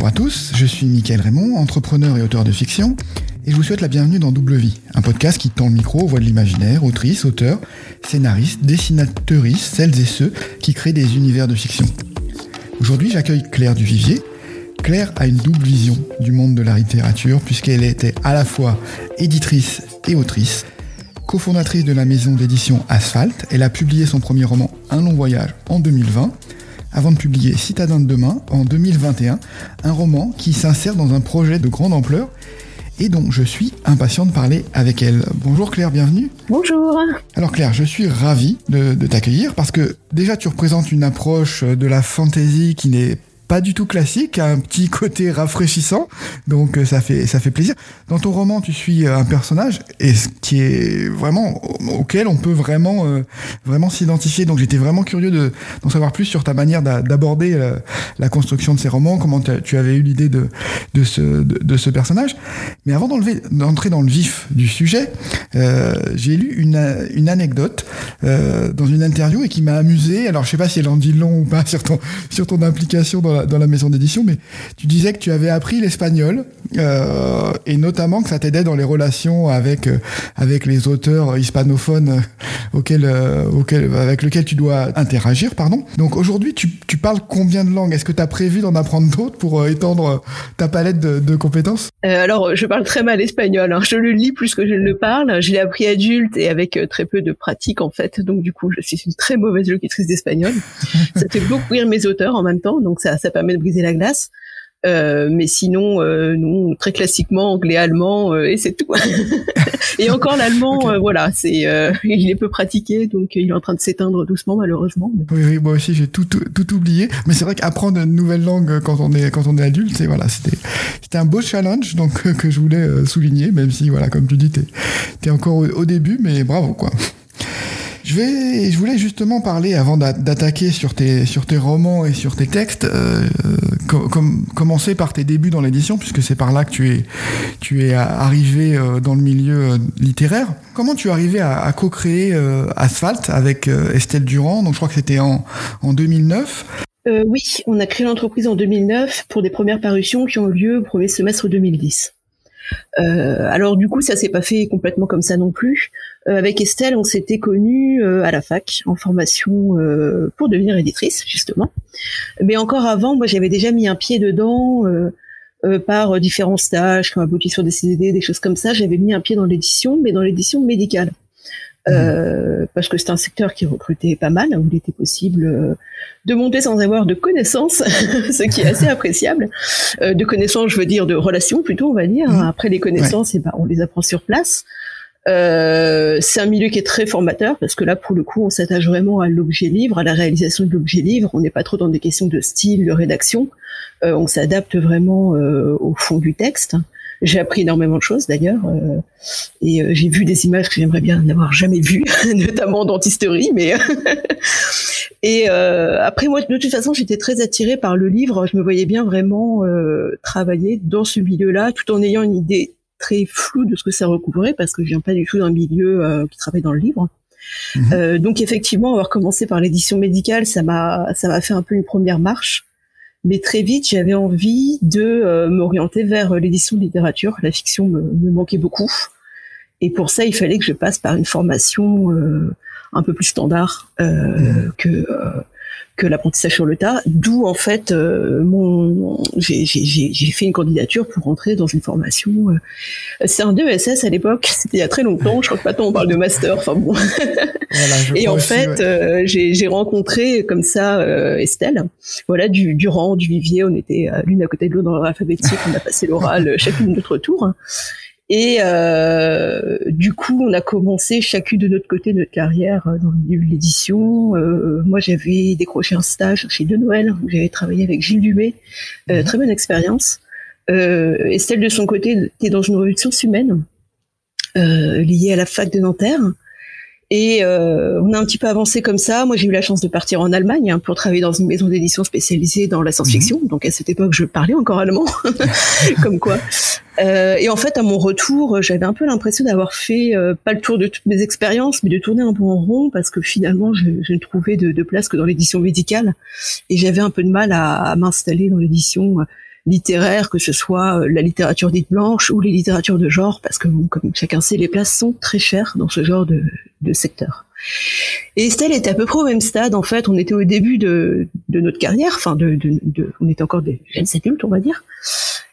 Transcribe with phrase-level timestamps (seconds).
[0.00, 2.96] Bonjour à tous, je suis Mickaël Raymond, entrepreneur et auteur de fiction,
[3.44, 6.00] et je vous souhaite la bienvenue dans Double Vie, un podcast qui tend le micro
[6.00, 7.60] aux voix de l'imaginaire, autrices, auteurs,
[8.08, 10.32] scénaristes, dessinateuristes, celles et ceux
[10.62, 11.84] qui créent des univers de fiction.
[12.80, 14.22] Aujourd'hui, j'accueille Claire Duvivier.
[14.82, 18.80] Claire a une double vision du monde de la littérature, puisqu'elle était à la fois
[19.18, 20.64] éditrice et autrice.
[21.26, 25.54] Cofondatrice de la maison d'édition Asphalt, elle a publié son premier roman Un long voyage
[25.68, 26.32] en 2020
[26.92, 29.38] avant de publier Citadin de demain en 2021,
[29.84, 32.28] un roman qui s'insère dans un projet de grande ampleur
[32.98, 35.24] et dont je suis impatient de parler avec elle.
[35.34, 36.30] Bonjour Claire, bienvenue.
[36.48, 36.98] Bonjour.
[37.34, 41.64] Alors Claire, je suis ravi de, de t'accueillir parce que déjà tu représentes une approche
[41.64, 43.18] de la fantasy qui n'est
[43.50, 46.06] pas du tout classique, a un petit côté rafraîchissant,
[46.46, 47.74] donc euh, ça fait ça fait plaisir.
[48.06, 51.60] Dans ton roman, tu suis euh, un personnage et ce qui est vraiment
[51.98, 53.24] auquel on peut vraiment euh,
[53.66, 54.44] vraiment s'identifier.
[54.44, 55.50] Donc j'étais vraiment curieux de
[55.82, 57.58] d'en savoir plus sur ta manière d'aborder
[58.20, 60.46] la, construction de ces romans, comment tu avais eu l'idée de
[60.94, 62.36] de ce de, ce personnage.
[62.86, 63.08] Mais avant
[63.50, 65.10] d'entrer dans le vif du sujet,
[66.14, 67.84] j'ai lu une une anecdote
[68.22, 70.28] dans une interview et qui m'a amusé.
[70.28, 71.98] Alors je sais pas si elle en dit long ou pas sur ton
[72.30, 74.36] sur ton implication dans la dans la maison d'édition, mais
[74.76, 76.44] tu disais que tu avais appris l'espagnol
[76.78, 79.98] euh, et notamment que ça t'aidait dans les relations avec euh,
[80.36, 82.22] avec les auteurs hispanophones
[82.74, 85.84] euh, auxquels, avec lesquels tu dois interagir, pardon.
[85.98, 87.94] Donc aujourd'hui, tu, parles combien de langues?
[87.94, 90.22] Est-ce que tu as prévu d'en apprendre d'autres pour étendre
[90.58, 91.88] ta palette de, de compétences?
[92.02, 93.72] Alors, je parle très mal espagnol.
[93.72, 93.80] Hein.
[93.82, 95.40] Je le lis plus que je ne le parle.
[95.40, 98.20] Je l'ai appris adulte et avec très peu de pratique en fait.
[98.20, 100.52] Donc du coup, je suis une très mauvaise locutrice d'espagnol.
[101.16, 102.80] ça fait beaucoup rire mes auteurs en même temps.
[102.80, 104.30] Donc ça, ça permet de briser la glace.
[104.86, 108.86] Euh, mais sinon, euh, nous, très classiquement, anglais, allemand, euh, et c'est tout.
[109.98, 111.66] et encore l'allemand, voilà, c'est,
[112.04, 115.12] il est peu pratiqué, donc il est en train de s'éteindre doucement, malheureusement.
[115.30, 117.08] Oui, oui, moi aussi, j'ai tout, tout, oublié.
[117.26, 120.06] Mais c'est vrai qu'apprendre une nouvelle langue quand on est, quand on est adulte, c'est
[120.06, 120.56] voilà, c'était,
[121.02, 124.50] c'était un beau challenge, donc que je voulais souligner, même si voilà, comme tu dis,
[124.50, 124.64] t'es,
[125.20, 126.90] t'es encore au début, mais bravo, quoi.
[128.04, 132.84] Je vais, je voulais justement parler avant d'attaquer sur tes romans et sur tes textes,
[132.84, 133.26] euh,
[134.54, 137.04] commencer par tes débuts dans l'édition puisque c'est par là que tu es
[137.60, 140.48] tu es arrivé euh, dans le milieu euh, littéraire.
[140.74, 144.62] Comment tu es arrivé à, co-créer euh, Asphalt avec Estelle Durand?
[144.62, 145.44] Donc je crois que c'était en
[145.82, 146.84] en 2009.
[147.26, 150.78] oui, on a créé l'entreprise en 2009 pour des premières parutions qui ont eu lieu
[150.78, 152.14] au premier semestre 2010.
[152.98, 155.90] Euh, alors du coup, ça s'est pas fait complètement comme ça non plus.
[156.28, 159.76] Euh, avec Estelle, on s'était connus euh, à la fac en formation
[160.36, 161.72] pour devenir éditrice justement.
[162.42, 164.84] Mais encore avant, moi, j'avais déjà mis un pied dedans.
[165.86, 169.20] par différents stages, comme abouti sur des CDD, des choses comme ça, j'avais mis un
[169.20, 171.10] pied dans l'édition, mais dans l'édition médicale.
[171.88, 175.74] Euh, parce que c'est un secteur qui recrutait pas mal, où il était possible euh,
[176.26, 177.76] de monter sans avoir de connaissances,
[178.30, 179.48] ce qui est assez appréciable.
[180.02, 182.28] Euh, de connaissances, je veux dire de relations plutôt, on va dire.
[182.28, 182.48] Mmh.
[182.48, 184.64] Après les connaissances, et eh ben, on les apprend sur place.
[185.26, 188.86] C'est un milieu qui est très formateur parce que là, pour le coup, on s'attache
[188.86, 191.30] vraiment à l'objet livre, à la réalisation de l'objet livre.
[191.34, 193.48] On n'est pas trop dans des questions de style, de rédaction.
[194.02, 196.76] on s'adapte vraiment au fond du texte.
[197.22, 199.00] J'ai appris énormément de choses d'ailleurs, euh,
[199.60, 202.04] et euh, j'ai vu des images que j'aimerais bien n'avoir jamais vues,
[202.34, 203.50] notamment dentisterie.
[203.52, 203.74] Mais
[205.22, 208.46] et euh, après moi, de toute façon, j'étais très attirée par le livre.
[208.46, 209.62] Je me voyais bien vraiment
[210.22, 214.06] travailler dans ce milieu-là, tout en ayant une idée très floue de ce que ça
[214.06, 217.08] recouvrait, parce que je viens pas du tout d'un milieu qui travaille dans le livre.
[217.74, 218.18] Mhm.
[218.18, 221.84] donc effectivement, avoir commencé par l'édition médicale, ça m'a ça m'a fait un peu une
[221.84, 222.66] première marche.
[223.24, 227.36] Mais très vite, j'avais envie de euh, m'orienter vers l'édition de littérature.
[227.42, 228.90] La fiction me, me, manquait beaucoup.
[229.80, 232.54] Et pour ça, il fallait que je passe par une formation euh,
[232.92, 234.72] un peu plus standard euh, mmh.
[234.76, 235.40] que euh,
[236.00, 241.24] que l'apprentissage sur le tas, d'où en fait euh, mon j'ai fait une candidature pour
[241.24, 242.30] rentrer dans une formation.
[242.48, 245.42] Euh, c'est un 2SS à l'époque, c'était il y a très longtemps.
[245.42, 246.56] Je crois que maintenant on parle de master.
[246.56, 246.94] Enfin bon.
[248.14, 251.06] et en fait, euh, j'ai rencontré comme ça
[251.38, 251.84] Estelle.
[252.28, 255.58] Voilà du rang, du Vivier, on était l'une à côté de l'autre dans l'alphabétique.
[255.70, 257.52] on a passé l'oral chacune de notre tour.
[258.32, 263.10] Et euh, du coup, on a commencé chacune de notre côté notre carrière euh, dans
[263.10, 264.36] le milieu de l'édition.
[264.36, 268.54] Euh, moi, j'avais décroché un stage chez De Noël où j'avais travaillé avec Gilles Dumay.
[269.08, 269.24] Mhm.
[269.24, 270.20] Très bonne expérience.
[270.68, 273.64] Estelle, de son côté, était dans une revue de sciences humaines
[274.54, 276.20] liée à la fac de Nanterre.
[277.12, 279.26] Et euh, on a un petit peu avancé comme ça.
[279.26, 281.66] Moi, j'ai eu la chance de partir en Allemagne hein, pour travailler dans une maison
[281.66, 283.40] d'édition spécialisée dans la science-fiction.
[283.42, 283.48] Mhm.
[283.48, 285.06] Donc à cette époque, je parlais encore allemand,
[286.02, 286.38] comme quoi.
[287.00, 290.52] Euh, et en fait, à mon retour, j'avais un peu l'impression d'avoir fait euh, pas
[290.52, 293.20] le tour de toutes mes expériences, mais de tourner un peu en rond parce que
[293.20, 296.14] finalement, je, je ne trouvais de, de, place que dans l'édition médicale,
[296.68, 299.16] et j'avais un peu de mal à, à m'installer dans l'édition
[299.66, 303.68] littéraires, que ce soit la littérature dite blanche ou les littératures de genre, parce que
[303.88, 306.42] comme chacun sait, les places sont très chères dans ce genre de,
[306.80, 307.44] de secteur.
[308.36, 310.08] Et Estelle était à peu près au même stade, en fait.
[310.08, 313.82] On était au début de, de notre carrière, enfin, de, de, on était encore des
[313.92, 314.82] jeunes adultes, on va dire.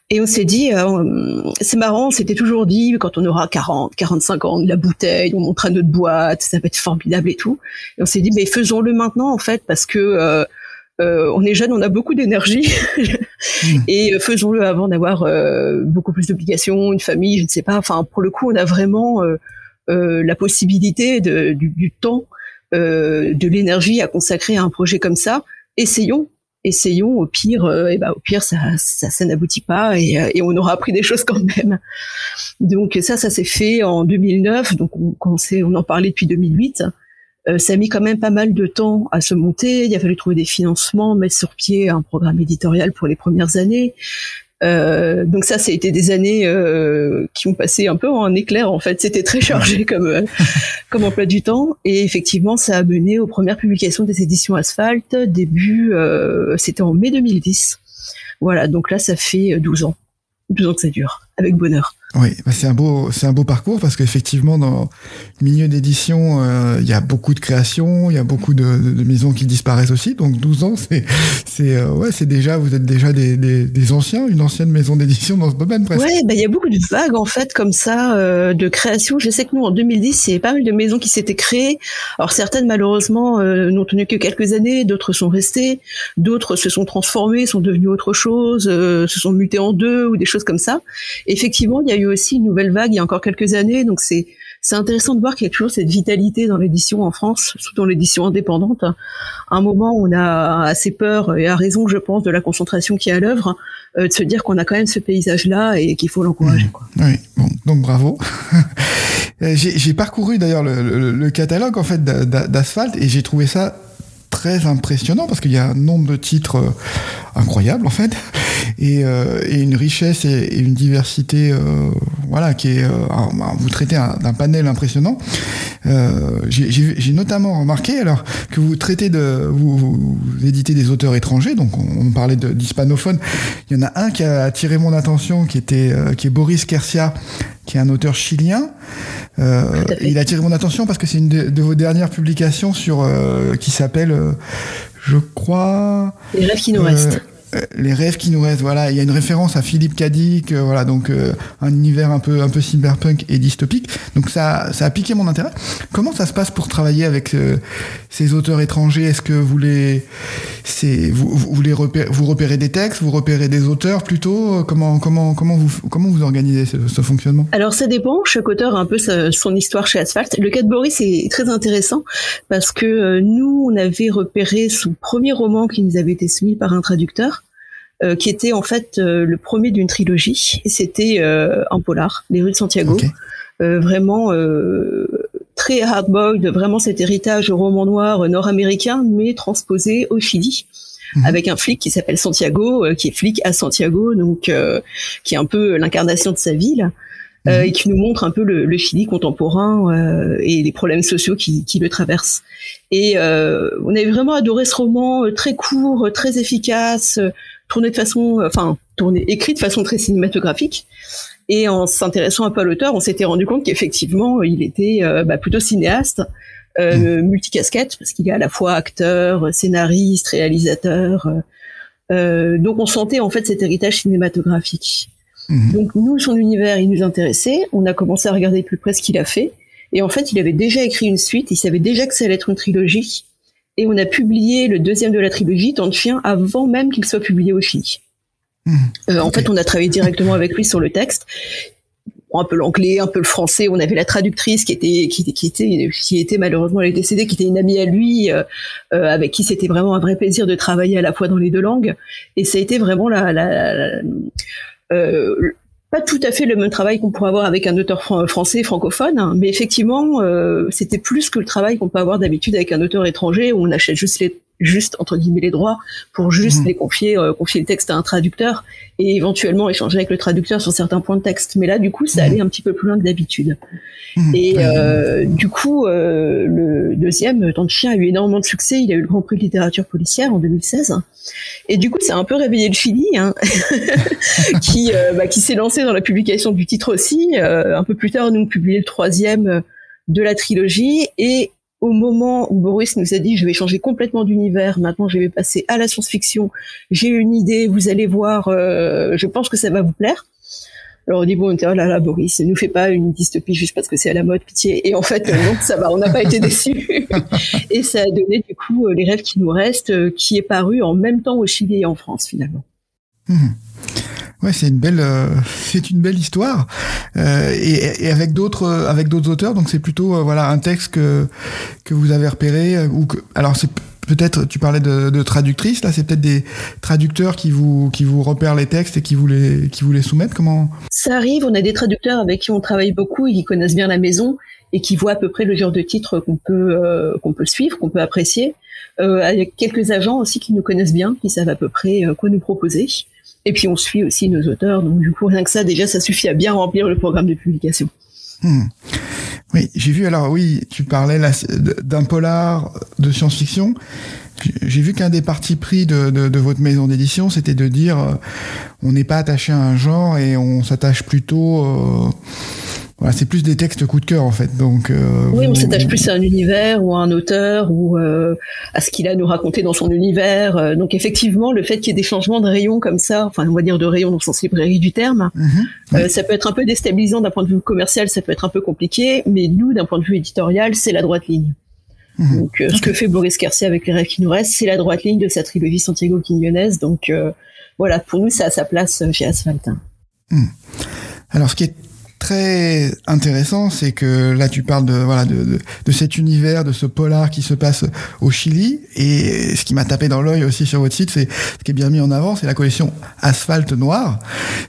[0.10, 3.94] Et on s'est dit, euh, c'est marrant, on s'était toujours dit, quand on aura 40,
[3.94, 7.60] 45 ans, la bouteille, on montrera notre boîte, ça va être formidable et tout.
[7.98, 10.46] Et on s'est dit, mais faisons-le maintenant, en fait, parce que euh,
[11.00, 12.72] euh, on est jeune, on a beaucoup d'énergie,
[13.88, 15.26] et faisons-le avant d'avoir
[15.86, 17.78] beaucoup plus d'obligations, une famille, je ne sais pas.
[17.78, 19.22] Enfin, pour le coup, on a vraiment
[19.88, 22.26] la possibilité de, du, du, temps,
[22.72, 25.44] de l'énergie à consacrer à un projet comme ça.
[25.78, 26.30] Essayons,
[26.68, 27.20] essayons.
[27.20, 30.56] Au pire, et euh, eh ben, au pire, ça, ça, n'aboutit pas euh, et, on
[30.56, 31.80] aura appris des choses quand même.
[32.60, 34.76] Donc ça, ça s'est fait en 2009.
[34.76, 36.84] Donc on, on en parlait depuis 2008.
[37.48, 39.86] Euh, ça a mis quand même pas mal de temps à se monter.
[39.86, 43.58] Il a fallu trouver des financements, mettre sur pied un programme éditorial pour les premières
[43.58, 43.94] années.
[44.64, 48.34] Euh, donc ça, ça a été des années euh, qui ont passé un peu en
[48.34, 48.72] éclair.
[48.72, 50.24] En fait, c'était très chargé comme euh,
[50.90, 51.78] comme emploi du temps.
[51.86, 55.16] Et effectivement, ça a mené aux premières publications des éditions Asphalt.
[55.16, 55.94] Début,
[56.58, 57.80] c'était en mai 2010.
[58.42, 58.68] Voilà.
[58.68, 59.96] Donc là, ça fait 12 ans,
[60.50, 61.97] 12 ans que ça dure, avec bonheur.
[62.16, 64.90] Oui, bah, c'est un beau, c'est un beau parcours parce qu'effectivement dans
[65.42, 68.64] le milieu d'édition, euh, il y a beaucoup de créations, il y a beaucoup de,
[69.04, 70.16] maisons qui disparaissent aussi.
[70.16, 71.04] Donc 12 ans, c'est,
[71.46, 75.36] c'est, euh, ouais, c'est déjà, vous êtes déjà des, des, anciens, une ancienne maison d'édition
[75.36, 76.02] dans ce domaine presque.
[76.02, 79.20] Ouais, bah il y a beaucoup de vagues en fait comme ça euh, de création.
[79.20, 81.36] Je sais que nous en 2010, il y avait pas mal de maisons qui s'étaient
[81.36, 81.78] créées.
[82.20, 85.82] Alors certaines malheureusement n'ont tenu que quelques années, d'autres sont restées,
[86.16, 90.26] d'autres se sont transformées, sont devenues autre chose, se sont mutées en deux ou des
[90.26, 90.80] choses comme ça.
[91.28, 93.84] effectivement, il y a eu aussi une nouvelle vague il y a encore quelques années,
[93.84, 94.28] donc c'est
[94.62, 97.76] c'est intéressant de voir qu'il y a toujours cette vitalité dans l'édition en France, surtout
[97.76, 98.84] dans l'édition indépendante.
[98.84, 98.96] À
[99.56, 103.10] un moment, on a assez peur, et à raison, je pense, de la concentration qui
[103.10, 103.56] est à l'œuvre,
[103.98, 106.66] euh, de se dire qu'on a quand même ce paysage-là et qu'il faut l'encourager.
[106.66, 107.02] Mmh.
[107.02, 108.18] Oui, bon, donc bravo.
[109.44, 113.76] Euh, j'ai parcouru d'ailleurs le, le, catalogue en fait d'asphalte et j'ai trouvé ça
[114.32, 116.74] très impressionnant parce qu'il y a un nombre de titres
[117.38, 118.16] euh, incroyables en fait.
[118.80, 121.90] Et, euh, et une richesse et, une diversité euh,
[122.30, 122.86] voilà qui est
[123.58, 125.18] vous traitez d'un panel impressionnant.
[126.50, 131.78] J'ai notamment remarqué alors que vous traitez de vous, vous, éditez des auteurs étrangers donc
[131.78, 133.20] on, parlait d'hispanophones
[133.70, 136.66] il y en a un qui a attiré mon attention qui était qui est Boris
[136.66, 137.14] Kersia
[137.68, 138.72] qui est un auteur chilien.
[139.38, 143.02] Euh, il a attiré mon attention parce que c'est une de, vos dernières publications sur
[143.02, 144.32] euh, qui s'appelle, euh,
[145.08, 146.14] je crois.
[146.34, 147.22] Les rêves qui nous restent.
[147.56, 148.62] Euh, les rêves qui nous restent.
[148.62, 152.12] Voilà, il y a une référence à Philippe Cadic, euh, voilà, donc euh, un univers
[152.12, 153.90] un peu un peu cyberpunk et dystopique.
[154.16, 155.52] Donc ça ça a piqué mon intérêt.
[155.94, 157.36] Comment ça se passe pour travailler avec
[158.10, 159.04] ces auteurs étrangers?
[159.04, 160.06] Est-ce que vous les
[160.64, 164.64] c'est vous, vous les repérez, vous repérez des textes, vous repérez des auteurs plutôt?
[164.66, 167.48] Comment comment comment vous comment vous organisez ce, fonctionnement?
[167.54, 168.24] Alors ça dépend.
[168.26, 168.98] Chaque auteur a un peu
[169.32, 170.36] son histoire chez Asphalt.
[170.38, 172.04] Le cas de Boris est très intéressant
[172.50, 176.74] parce que nous on avait repéré son premier roman qui nous avait été soumis par
[176.74, 177.44] un traducteur
[178.04, 180.62] euh, qui était en fait euh, le premier d'une trilogie.
[180.66, 182.96] Et c'était euh, un polar, Les rues de Santiago.
[183.60, 184.32] vraiment
[185.56, 190.68] très hard-boiled, vraiment cet héritage roman noir nord-américain, mais transposé au Chili.
[191.16, 191.26] Mhm.
[191.26, 194.52] avec un flic qui s'appelle Santiago, qui est flic à Santiago, donc
[195.24, 196.92] qui est un peu l'incarnation de sa ville.
[197.46, 197.64] Mhm.
[197.64, 201.64] et qui nous montre un peu le, le Chili contemporain et les problèmes sociaux qui,
[201.64, 202.44] qui le traversent.
[202.92, 207.20] Et on avait vraiment adoré ce roman, très court, très efficace,
[207.68, 210.88] tourné de façon, enfin, tourné, écrit de façon très cinématographique.
[211.50, 215.24] Et en s'intéressant un peu à l'auteur, on s'était rendu compte qu'effectivement, il était euh,
[215.24, 216.22] bah, plutôt cinéaste,
[216.80, 217.28] euh, mmh.
[217.28, 221.28] multicasquette, parce qu'il est à la fois acteur, scénariste, réalisateur.
[222.12, 225.10] Euh, donc on sentait en fait cet héritage cinématographique.
[225.50, 225.72] Mmh.
[225.72, 227.62] Donc nous, son univers, il nous intéressait.
[227.72, 229.54] On a commencé à regarder plus près ce qu'il a fait.
[229.94, 231.50] Et en fait, il avait déjà écrit une suite.
[231.50, 233.24] Il savait déjà que ça allait être une trilogie
[233.78, 237.06] et on a publié le deuxième de la trilogie, Tant de chiens, avant même qu'il
[237.06, 238.02] soit publié au Chili.
[238.66, 238.76] Hmm.
[239.12, 241.26] Euh, en fait, on a travaillé directement avec lui sur le texte.
[242.34, 243.68] un peu l'anglais, un peu le français.
[243.70, 247.28] On avait la traductrice qui était qui, qui était qui était malheureusement elle est décédée,
[247.28, 248.44] qui était une amie à lui, euh,
[248.94, 251.52] euh, avec qui c'était vraiment un vrai plaisir de travailler à la fois dans les
[251.52, 251.96] deux langues.
[252.36, 254.02] Et ça a été vraiment la, la,
[255.90, 259.34] pas tout à fait le même travail qu'on pourrait avoir avec un auteur français francophone,
[259.38, 263.06] mais effectivement, euh, c'était plus que le travail qu'on peut avoir d'habitude avec un auteur
[263.06, 265.78] étranger où on achète juste les juste entre guillemets les droits
[266.14, 266.66] pour juste mhm.
[266.66, 268.64] les confier euh, confier le texte à un traducteur
[268.98, 272.08] et éventuellement échanger avec le traducteur sur certains points de texte mais là du coup
[272.08, 272.32] ça mhm.
[272.32, 273.58] allait un petit peu plus loin que d'habitude
[274.16, 274.36] mhm.
[274.36, 278.82] et euh, du coup euh, le deuxième Tant de chien a eu énormément de succès
[278.82, 280.96] il a eu le Grand Prix de littérature policière en 2016
[281.70, 283.34] et du coup ça a un peu réveillé le Chili hein,
[284.62, 288.32] qui bah, qui s'est lancé dans la publication du titre aussi un peu plus tard
[288.32, 289.62] nous publié le troisième
[290.08, 294.24] de la trilogie et au moment où Boris nous a dit je vais changer complètement
[294.24, 296.52] d'univers, maintenant je vais passer à la science-fiction,
[296.92, 300.26] j'ai une idée, vous allez voir, euh, je pense que ça va vous plaire.
[301.08, 303.74] Alors on dit bon, oh là là Boris, ne nous fais pas une dystopie juste
[303.74, 304.88] parce que c'est à la mode, pitié.
[304.90, 307.08] Et en fait non, ça va, on n'a pas été déçus.
[307.70, 310.42] et ça a donné du coup euh, les rêves qui nous restent, euh, qui est
[310.42, 312.64] paru en même temps au Chili et en France finalement.
[313.30, 313.36] Mmh.
[314.44, 316.68] Ouais, c'est une belle, euh, c'est une belle histoire
[317.16, 319.56] euh, et, avec d'autres, avec d'autres auteurs.
[319.56, 321.28] Donc c'est plutôt euh, voilà un texte que
[321.84, 323.70] que vous avez repéré ou que alors c'est
[324.08, 326.44] peut-être tu parlais de, traductrices là, c'est peut-être des
[326.82, 330.36] traducteurs qui vous qui vous repèrent les textes et qui vous les qui soumettent.
[330.36, 330.70] Comment?
[330.92, 331.44] Ça arrive.
[331.44, 334.38] On a des traducteurs avec qui on travaille beaucoup et qui connaissent bien la maison
[334.72, 337.80] et qui voient à peu près le genre de titre qu'on peut qu'on peut suivre,
[337.80, 338.54] qu'on peut apprécier.
[339.00, 342.30] Euh, avec quelques agents aussi qui nous connaissent bien, qui savent à peu près quoi
[342.30, 342.88] nous proposer.
[343.48, 346.02] Et puis on suit aussi nos auteurs, donc du coup rien que ça déjà ça
[346.02, 347.88] suffit à bien remplir le programme de publication.
[348.44, 348.64] Hmm.
[349.54, 351.18] Oui, j'ai vu alors oui, tu parlais
[351.82, 353.74] d'un polar de science-fiction.
[354.64, 358.16] J'ai vu qu'un des partis pris de, votre maison d'édition, c'était de dire euh,
[358.84, 362.10] on n'est pas attaché à un genre et on s'attache plutôt euh,
[363.00, 364.58] voilà, c'est plus des textes coup de cœur en fait.
[364.58, 368.34] Donc euh, oui, on s'attache plus à un univers ou à un auteur ou euh,
[368.74, 370.58] à ce qu'il a à nous raconter dans son univers.
[370.58, 373.48] Euh, donc effectivement, le fait qu'il y ait des changements de rayons comme ça, enfin
[373.48, 376.10] on va dire de rayons dans le sens librairie du terme, mhm.
[376.10, 378.50] ça peut être un peu déstabilisant d'un point de vue commercial, ça peut être un
[378.50, 381.54] peu compliqué, mais nous, d'un point de vue éditorial, c'est la droite ligne.
[382.18, 382.40] Mhm.
[382.40, 385.04] Donc ce que fait Boris Kersier avec les rêves qui nous restent, c'est la droite
[385.04, 386.78] ligne de sa trilogie Santiago Quiñones.
[386.82, 387.12] Donc
[387.78, 389.70] voilà, pour nous, ça a sa place chez Asphalt.
[390.32, 390.48] Mhm.
[391.30, 391.76] Alors ce qui est
[392.20, 396.86] très intéressant, c'est que là tu parles de voilà de, de, cet univers, de ce
[396.86, 397.86] polar qui se passe
[398.22, 401.64] au Chili, et ce qui m'a tapé dans l'œil aussi sur votre site, c'est ce
[401.64, 404.20] qui est bien mis en avant, c'est la collection Asphalte Noir.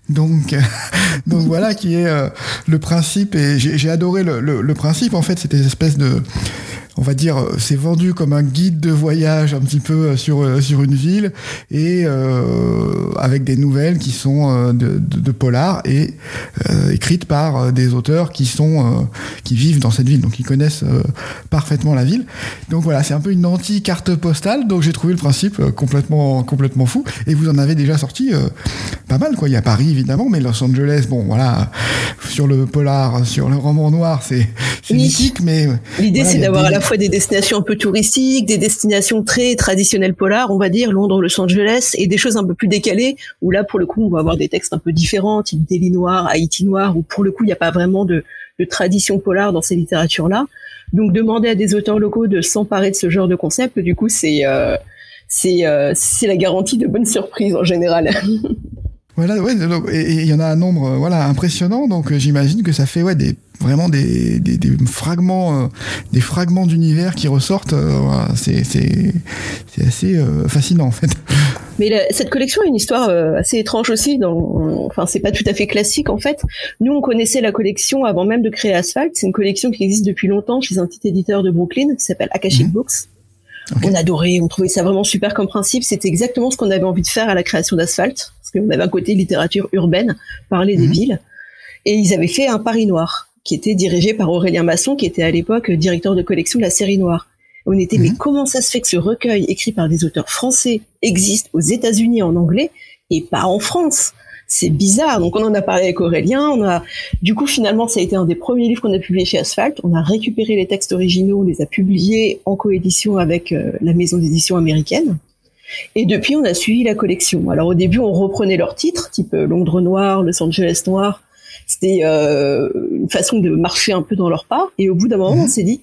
[0.08, 0.54] Donc
[1.26, 2.28] donc voilà qui est euh,
[2.66, 6.22] le principe, et j'ai adoré le, le, le, principe en fait, c'était espèce de
[6.98, 10.16] on va dire, euh, c'est vendu comme un guide de voyage un petit peu euh,
[10.16, 11.32] sur euh, sur une ville
[11.70, 16.14] et euh, avec des nouvelles qui sont de, de, de polar et
[16.68, 19.08] euh, écrites par des auteurs qui sont
[19.44, 20.84] qui vivent dans cette ville, donc ils connaissent
[21.50, 22.26] parfaitement la ville.
[22.68, 24.66] Donc voilà, c'est un peu une anti carte postale.
[24.66, 27.04] Donc j'ai trouvé le principe complètement complètement fou.
[27.26, 28.32] Et vous en avez déjà sorti
[29.06, 29.48] pas mal quoi.
[29.48, 31.70] Il y a Paris évidemment, mais Los Angeles, bon voilà,
[32.28, 34.48] sur le polar, sur le roman noir, c'est
[34.90, 35.68] mythique, mais
[36.00, 40.50] l'idée c'est d'avoir à la des destinations un peu touristiques, des destinations très traditionnelles polar,
[40.50, 43.64] on va dire Londres, Los Angeles, et des choses un peu plus décalées où là
[43.64, 46.64] pour le coup on va avoir des textes un peu différents, type Delhi noir, Haïti
[46.64, 48.24] noir, où pour le coup il n'y a pas vraiment de,
[48.68, 50.46] tradition polar dans ces littératures là.
[50.92, 54.08] Donc demander à des auteurs locaux de s'emparer de ce genre de concept, du coup
[54.08, 54.76] c'est euh,
[55.46, 58.10] euh, la garantie de bonnes surprises en général.
[59.16, 59.52] Voilà, ouais,
[59.92, 61.88] et il y en a un nombre, euh, voilà, impressionnant.
[61.88, 65.66] Donc j'imagine que ça fait ouais des vraiment des, des, des fragments, euh,
[66.12, 67.74] des fragments d'univers qui ressortent.
[67.74, 69.12] Voilà, c'est c'est
[69.66, 71.10] c'est assez fascinant en fait.
[71.78, 74.18] Mais cette collection a une histoire assez étrange aussi.
[74.18, 76.42] Dans, enfin, c'est pas tout à fait classique en fait.
[76.80, 79.12] Nous, on connaissait la collection avant même de créer Asphalt.
[79.14, 82.28] C'est une collection qui existe depuis longtemps chez un petit éditeur de Brooklyn qui s'appelle
[82.32, 82.72] Akashic mhm.
[82.72, 82.92] Books.
[83.84, 85.84] On adorait, on trouvait ça vraiment super comme principe.
[85.84, 88.82] C'était exactement ce qu'on avait envie de faire à la création d'Asphalt parce qu'on avait
[88.82, 90.16] un côté littérature urbaine,
[90.48, 90.92] parler des mhm.
[90.92, 91.20] villes.
[91.84, 95.22] Et ils avaient fait un Paris Noir, qui était dirigé par Aurélien Masson, qui était
[95.22, 97.28] à l'époque directeur de collection de la série Noire.
[97.64, 98.18] On était, mais mhm.
[98.18, 102.22] comment ça se fait que ce recueil écrit par des auteurs français existe aux États-Unis
[102.22, 102.70] en anglais
[103.08, 104.12] et pas en France?
[104.46, 105.18] C'est bizarre.
[105.20, 106.46] Donc on en a parlé avec Aurélien.
[106.50, 106.82] On a,
[107.22, 109.80] du coup, finalement, ça a été un des premiers livres qu'on a publié chez Asphalt.
[109.82, 113.94] On a récupéré les textes originaux, on les a publiés en coédition avec euh, la
[113.94, 115.16] maison d'édition américaine.
[115.94, 117.48] Et depuis, on a suivi la collection.
[117.48, 121.22] Alors au début, on reprenait leurs titres, type Londres Noir, Los Angeles Noir.
[121.68, 124.70] C'était euh, une façon de marcher un peu dans leur pas.
[124.78, 125.48] Et au bout d'un moment, on mhm.
[125.48, 125.82] s'est dit,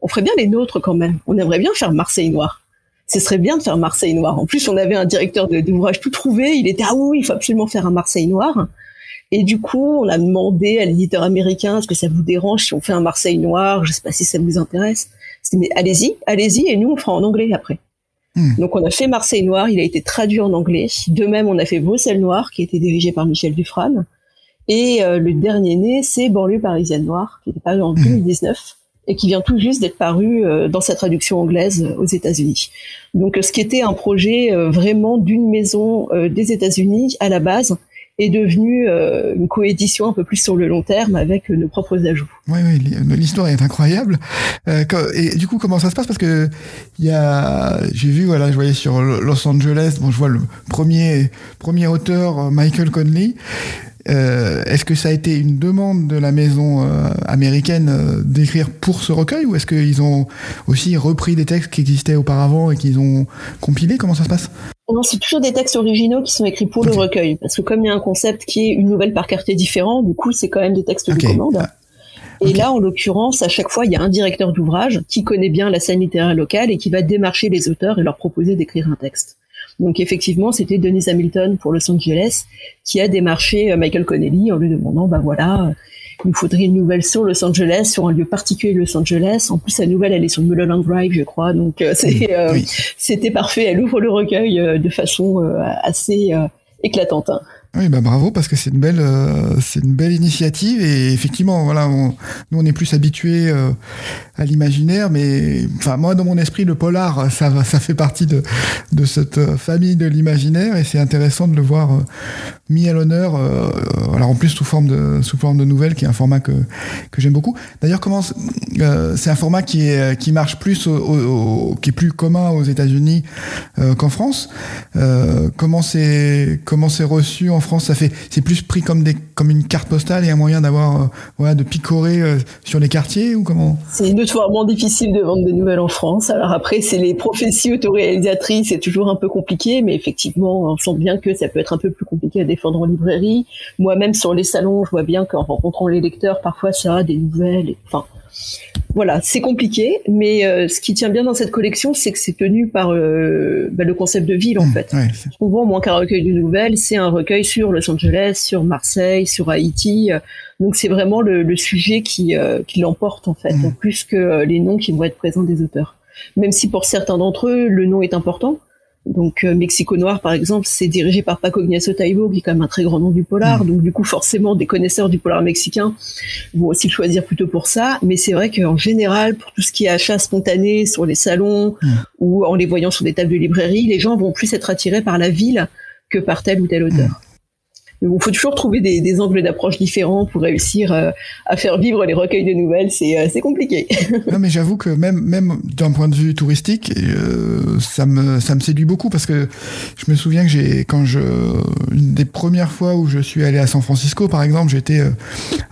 [0.00, 1.18] on ferait bien les nôtres quand même.
[1.26, 2.62] On aimerait bien faire Marseille Noir.
[3.06, 4.38] Ce serait bien de faire Marseille Noir.
[4.38, 6.56] En plus, on avait un directeur d'ouvrage tout trouvé.
[6.56, 8.68] Il était ah oui, il faut absolument faire un Marseille Noir.
[9.30, 12.74] Et du coup, on a demandé à l'éditeur américain, est-ce que ça vous dérange si
[12.74, 15.10] on fait un Marseille Noir Je sais pas si ça vous intéresse.
[15.52, 17.78] Mais allez-y, allez-y, et nous on fera en anglais après.
[18.34, 18.54] Hmm.
[18.58, 20.88] Donc on a fait Marseille Noir, il a été traduit en anglais.
[21.08, 24.04] De même, on a fait Bruxelles Noir, qui a été dirigé par Michel Dufran.
[24.68, 29.10] Et euh, le dernier né, c'est Banlieue parisienne noire, qui était paru en 2019 hmm.
[29.10, 32.70] et qui vient tout juste d'être paru dans sa traduction anglaise aux États-Unis.
[33.14, 37.78] Donc, ce qui était un projet vraiment d'une maison des États-Unis à la base,
[38.18, 42.04] est devenue euh, une coédition un peu plus sur le long terme avec nos propres
[42.04, 42.28] ajouts.
[42.48, 42.80] Oui, oui,
[43.16, 44.18] l'histoire est incroyable.
[44.66, 44.84] Euh,
[45.14, 46.06] et du coup, comment ça se passe?
[46.06, 46.48] Parce que
[46.98, 50.40] il y a, j'ai vu, voilà, je voyais sur Los Angeles, bon, je vois le
[50.68, 53.34] premier premier auteur Michael Conley.
[54.08, 58.70] Euh, est-ce que ça a été une demande de la maison euh, américaine euh, d'écrire
[58.70, 60.26] pour ce recueil ou est-ce qu'ils ont
[60.66, 63.26] aussi repris des textes qui existaient auparavant et qu'ils ont
[63.60, 63.98] compilés?
[63.98, 64.50] Comment ça se passe?
[64.90, 67.84] Non, c'est toujours des textes originaux qui sont écrits pour le recueil, parce que comme
[67.84, 70.48] il y a un concept qui est une nouvelle par quartier différent, du coup, c'est
[70.48, 71.58] quand même des textes de commande.
[71.60, 71.68] Ah.
[72.40, 75.50] Et là, en l'occurrence, à chaque fois, il y a un directeur d'ouvrage qui connaît
[75.50, 78.88] bien la scène littéraire locale et qui va démarcher les auteurs et leur proposer d'écrire
[78.88, 79.36] un texte.
[79.78, 82.44] Donc effectivement, c'était Denise Hamilton pour Los Angeles
[82.84, 85.72] qui a démarché euh, Michael Connelly en lui demandant, bah voilà, euh,
[86.24, 89.48] il nous faudrait une nouvelle sur Los Angeles, sur un lieu particulier de Los Angeles.
[89.50, 91.52] En plus, la nouvelle, elle est sur Mulholland Drive, je crois.
[91.52, 93.64] Donc euh, c'était parfait.
[93.64, 95.38] Elle ouvre le recueil de façon
[95.82, 96.32] assez
[96.82, 97.30] éclatante.
[97.30, 97.40] Hein.
[97.76, 101.64] Oui, bah bravo parce que c'est une belle, euh, c'est une belle initiative et effectivement,
[101.64, 102.16] voilà, nous
[102.50, 103.70] on est plus habitués euh,
[104.36, 108.42] à l'imaginaire, mais enfin moi dans mon esprit le polar, ça ça fait partie de
[108.92, 112.04] de cette famille de l'imaginaire et c'est intéressant de le voir euh,
[112.68, 113.36] mis à l'honneur.
[114.14, 116.52] alors en plus sous forme de sous forme de nouvelles, qui est un format que
[117.10, 117.56] que j'aime beaucoup.
[117.80, 122.50] D'ailleurs, comment c'est un format qui est qui marche plus, au, qui est plus commun
[122.50, 123.22] aux États-Unis
[123.96, 124.48] qu'en France.
[125.56, 129.50] comment c'est comment c'est reçu en France, ça fait, c'est plus pris comme des, comme
[129.50, 131.06] une carte postale et un moyen d'avoir, euh,
[131.38, 133.76] voilà, de picorer euh, sur les quartiers ou comment?
[133.88, 136.30] C'est notoirement difficile de vendre des nouvelles en France.
[136.30, 140.96] Alors après, c'est les prophéties autoréalisatrices, c'est toujours un peu compliqué, mais effectivement, on sent
[140.98, 143.46] bien que ça peut être un peu plus compliqué à défendre en librairie.
[143.78, 147.16] Moi-même, sur les salons, je vois bien qu'en rencontrant les lecteurs, parfois ça a des
[147.16, 147.74] nouvelles.
[147.86, 148.04] Enfin,
[148.94, 152.36] voilà, c'est compliqué, mais euh, ce qui tient bien dans cette collection, c'est que c'est
[152.36, 154.94] tenu par euh, bah, le concept de ville en mmh, fait.
[155.38, 159.26] Qu'on voit moins qu'un recueil de nouvelles, c'est un recueil sur Los Angeles, sur Marseille,
[159.26, 160.10] sur Haïti.
[160.58, 163.74] Donc c'est vraiment le, sujet qui, euh, qui l'emporte en fait, mmh.
[163.78, 165.96] plus que les noms qui vont être présents des auteurs.
[166.36, 168.58] Même si pour certains d'entre eux, le nom est important,
[169.08, 172.52] donc euh, Mexico Noir, par exemple, c'est dirigé par Paco Ignacio Taibo, qui est quand
[172.52, 173.64] même un très grand nom du polar.
[173.64, 173.66] Mm.
[173.66, 175.94] Donc du coup, forcément, des connaisseurs du polar mexicain
[176.54, 177.98] vont aussi le choisir plutôt pour ça.
[178.02, 181.76] Mais c'est vrai qu'en général, pour tout ce qui est achat spontané sur les salons
[181.80, 181.88] mm.
[182.18, 185.02] ou en les voyant sur des tables de librairie, les gens vont plus être attirés
[185.02, 185.68] par la ville
[186.10, 187.20] que par tel ou tel auteur.
[188.00, 191.10] Il faut toujours trouver des, des angles d'approche différents pour réussir euh,
[191.46, 192.92] à faire vivre les recueils de nouvelles.
[192.92, 193.88] C'est euh, compliqué.
[194.32, 198.54] non, mais j'avoue que même même d'un point de vue touristique, euh, ça me ça
[198.54, 199.48] me séduit beaucoup parce que
[199.96, 201.18] je me souviens que j'ai quand je
[201.90, 205.10] une des premières fois où je suis allé à San Francisco, par exemple, j'étais euh,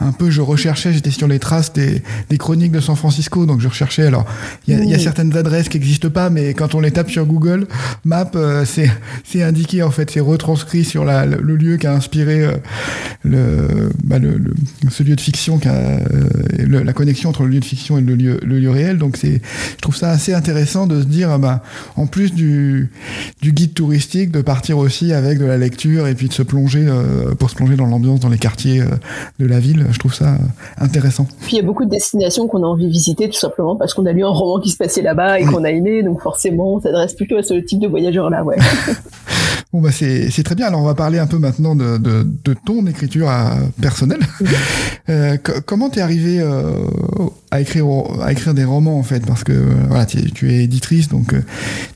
[0.00, 3.60] un peu, je recherchais, j'étais sur les traces des, des chroniques de San Francisco, donc
[3.60, 4.06] je recherchais.
[4.06, 4.24] Alors,
[4.66, 7.10] il y a, y a, certaines adresses qui n'existent pas, mais quand on les tape
[7.10, 7.68] sur Google
[8.04, 8.32] Maps,
[8.64, 8.90] c'est
[9.22, 12.52] c'est indiqué en fait, c'est retranscrit sur la, le lieu qui a inspiré euh,
[13.22, 14.40] le, bah le,
[14.90, 18.00] ce lieu de fiction, qui a, euh, la connexion entre le lieu de fiction et
[18.00, 18.98] le lieu, le lieu réel.
[18.98, 19.40] Donc c'est,
[19.72, 21.62] je trouve ça assez intéressant de se dire, ah bah,
[21.96, 22.90] en plus du,
[23.42, 26.86] du guide touristique, de partir aussi avec de la lecture et puis de se plonger
[26.86, 28.82] euh, pour se plonger dans l'ambiance dans les quartiers
[29.38, 29.86] de la ville.
[29.90, 30.36] Je trouve ça
[30.78, 31.26] intéressant.
[31.42, 33.94] Puis il y a beaucoup de destinations qu'on a envie de visiter tout simplement parce
[33.94, 36.74] qu'on a lu un roman qui se passait là-bas et qu'on a aimé, donc forcément
[36.74, 38.56] on s'adresse plutôt à ce type de voyageurs-là, ouais.
[39.72, 40.66] Bon bah c'est très bien.
[40.66, 44.20] Alors on va parler un peu maintenant de, de, de ton écriture à, personnelle.
[45.08, 46.86] euh, comment t'es arrivé euh,
[47.50, 47.86] à écrire
[48.22, 49.26] à écrire des romans en fait?
[49.26, 49.52] Parce que
[49.88, 51.42] voilà, tu es éditrice, donc euh,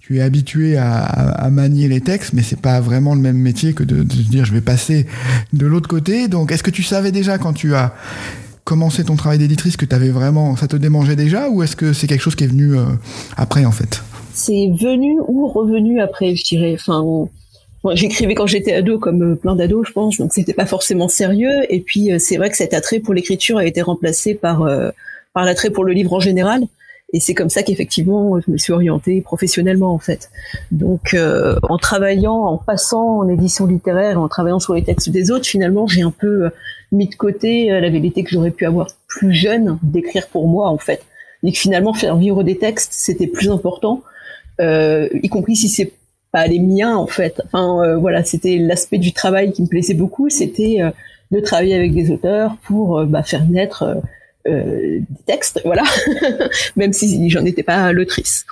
[0.01, 3.73] tu es habitué à, à, manier les textes, mais c'est pas vraiment le même métier
[3.73, 5.07] que de, de dire je vais passer
[5.53, 6.29] de l'autre côté.
[6.29, 7.95] Donc est-ce que tu savais déjà quand tu as
[8.65, 12.07] commencé ton travail d'éditrice que t'avais vraiment ça te démangeait déjà ou est-ce que c'est
[12.07, 12.85] quelque chose qui est venu euh,
[13.37, 14.03] après en fait?
[14.33, 16.77] C'est venu ou revenu après, je dirais.
[16.79, 17.03] Enfin,
[17.93, 21.65] J'écrivais quand j'étais ado, comme euh, plein d'ados, je pense, donc c'était pas forcément sérieux.
[21.71, 24.91] Et puis euh, c'est vrai que cet attrait pour l'écriture a été remplacé par euh,
[25.33, 26.65] par l'attrait pour le livre en général.
[27.13, 30.31] Et c'est comme ça qu'effectivement je me suis orientée professionnellement en fait.
[30.71, 35.45] Donc en travaillant, en passant en édition littéraire, en travaillant sur les textes des autres,
[35.45, 36.51] finalement j'ai un peu
[36.93, 40.79] mis de côté la vérité que j'aurais pu avoir plus jeune d'écrire pour moi en
[40.79, 41.03] fait.
[41.43, 44.05] Et que finalement faire vivre des textes c'était plus important,
[44.61, 45.93] y compris si c'est
[46.33, 47.41] pas les miens en fait.
[47.47, 50.91] Enfin euh, voilà, c'était l'aspect du travail qui me plaisait beaucoup, c'était euh,
[51.31, 54.01] de travailler avec des auteurs pour euh, bah, faire naître
[54.47, 55.85] des textes, voilà,
[56.77, 58.47] même si j'en étais pas l'autrice.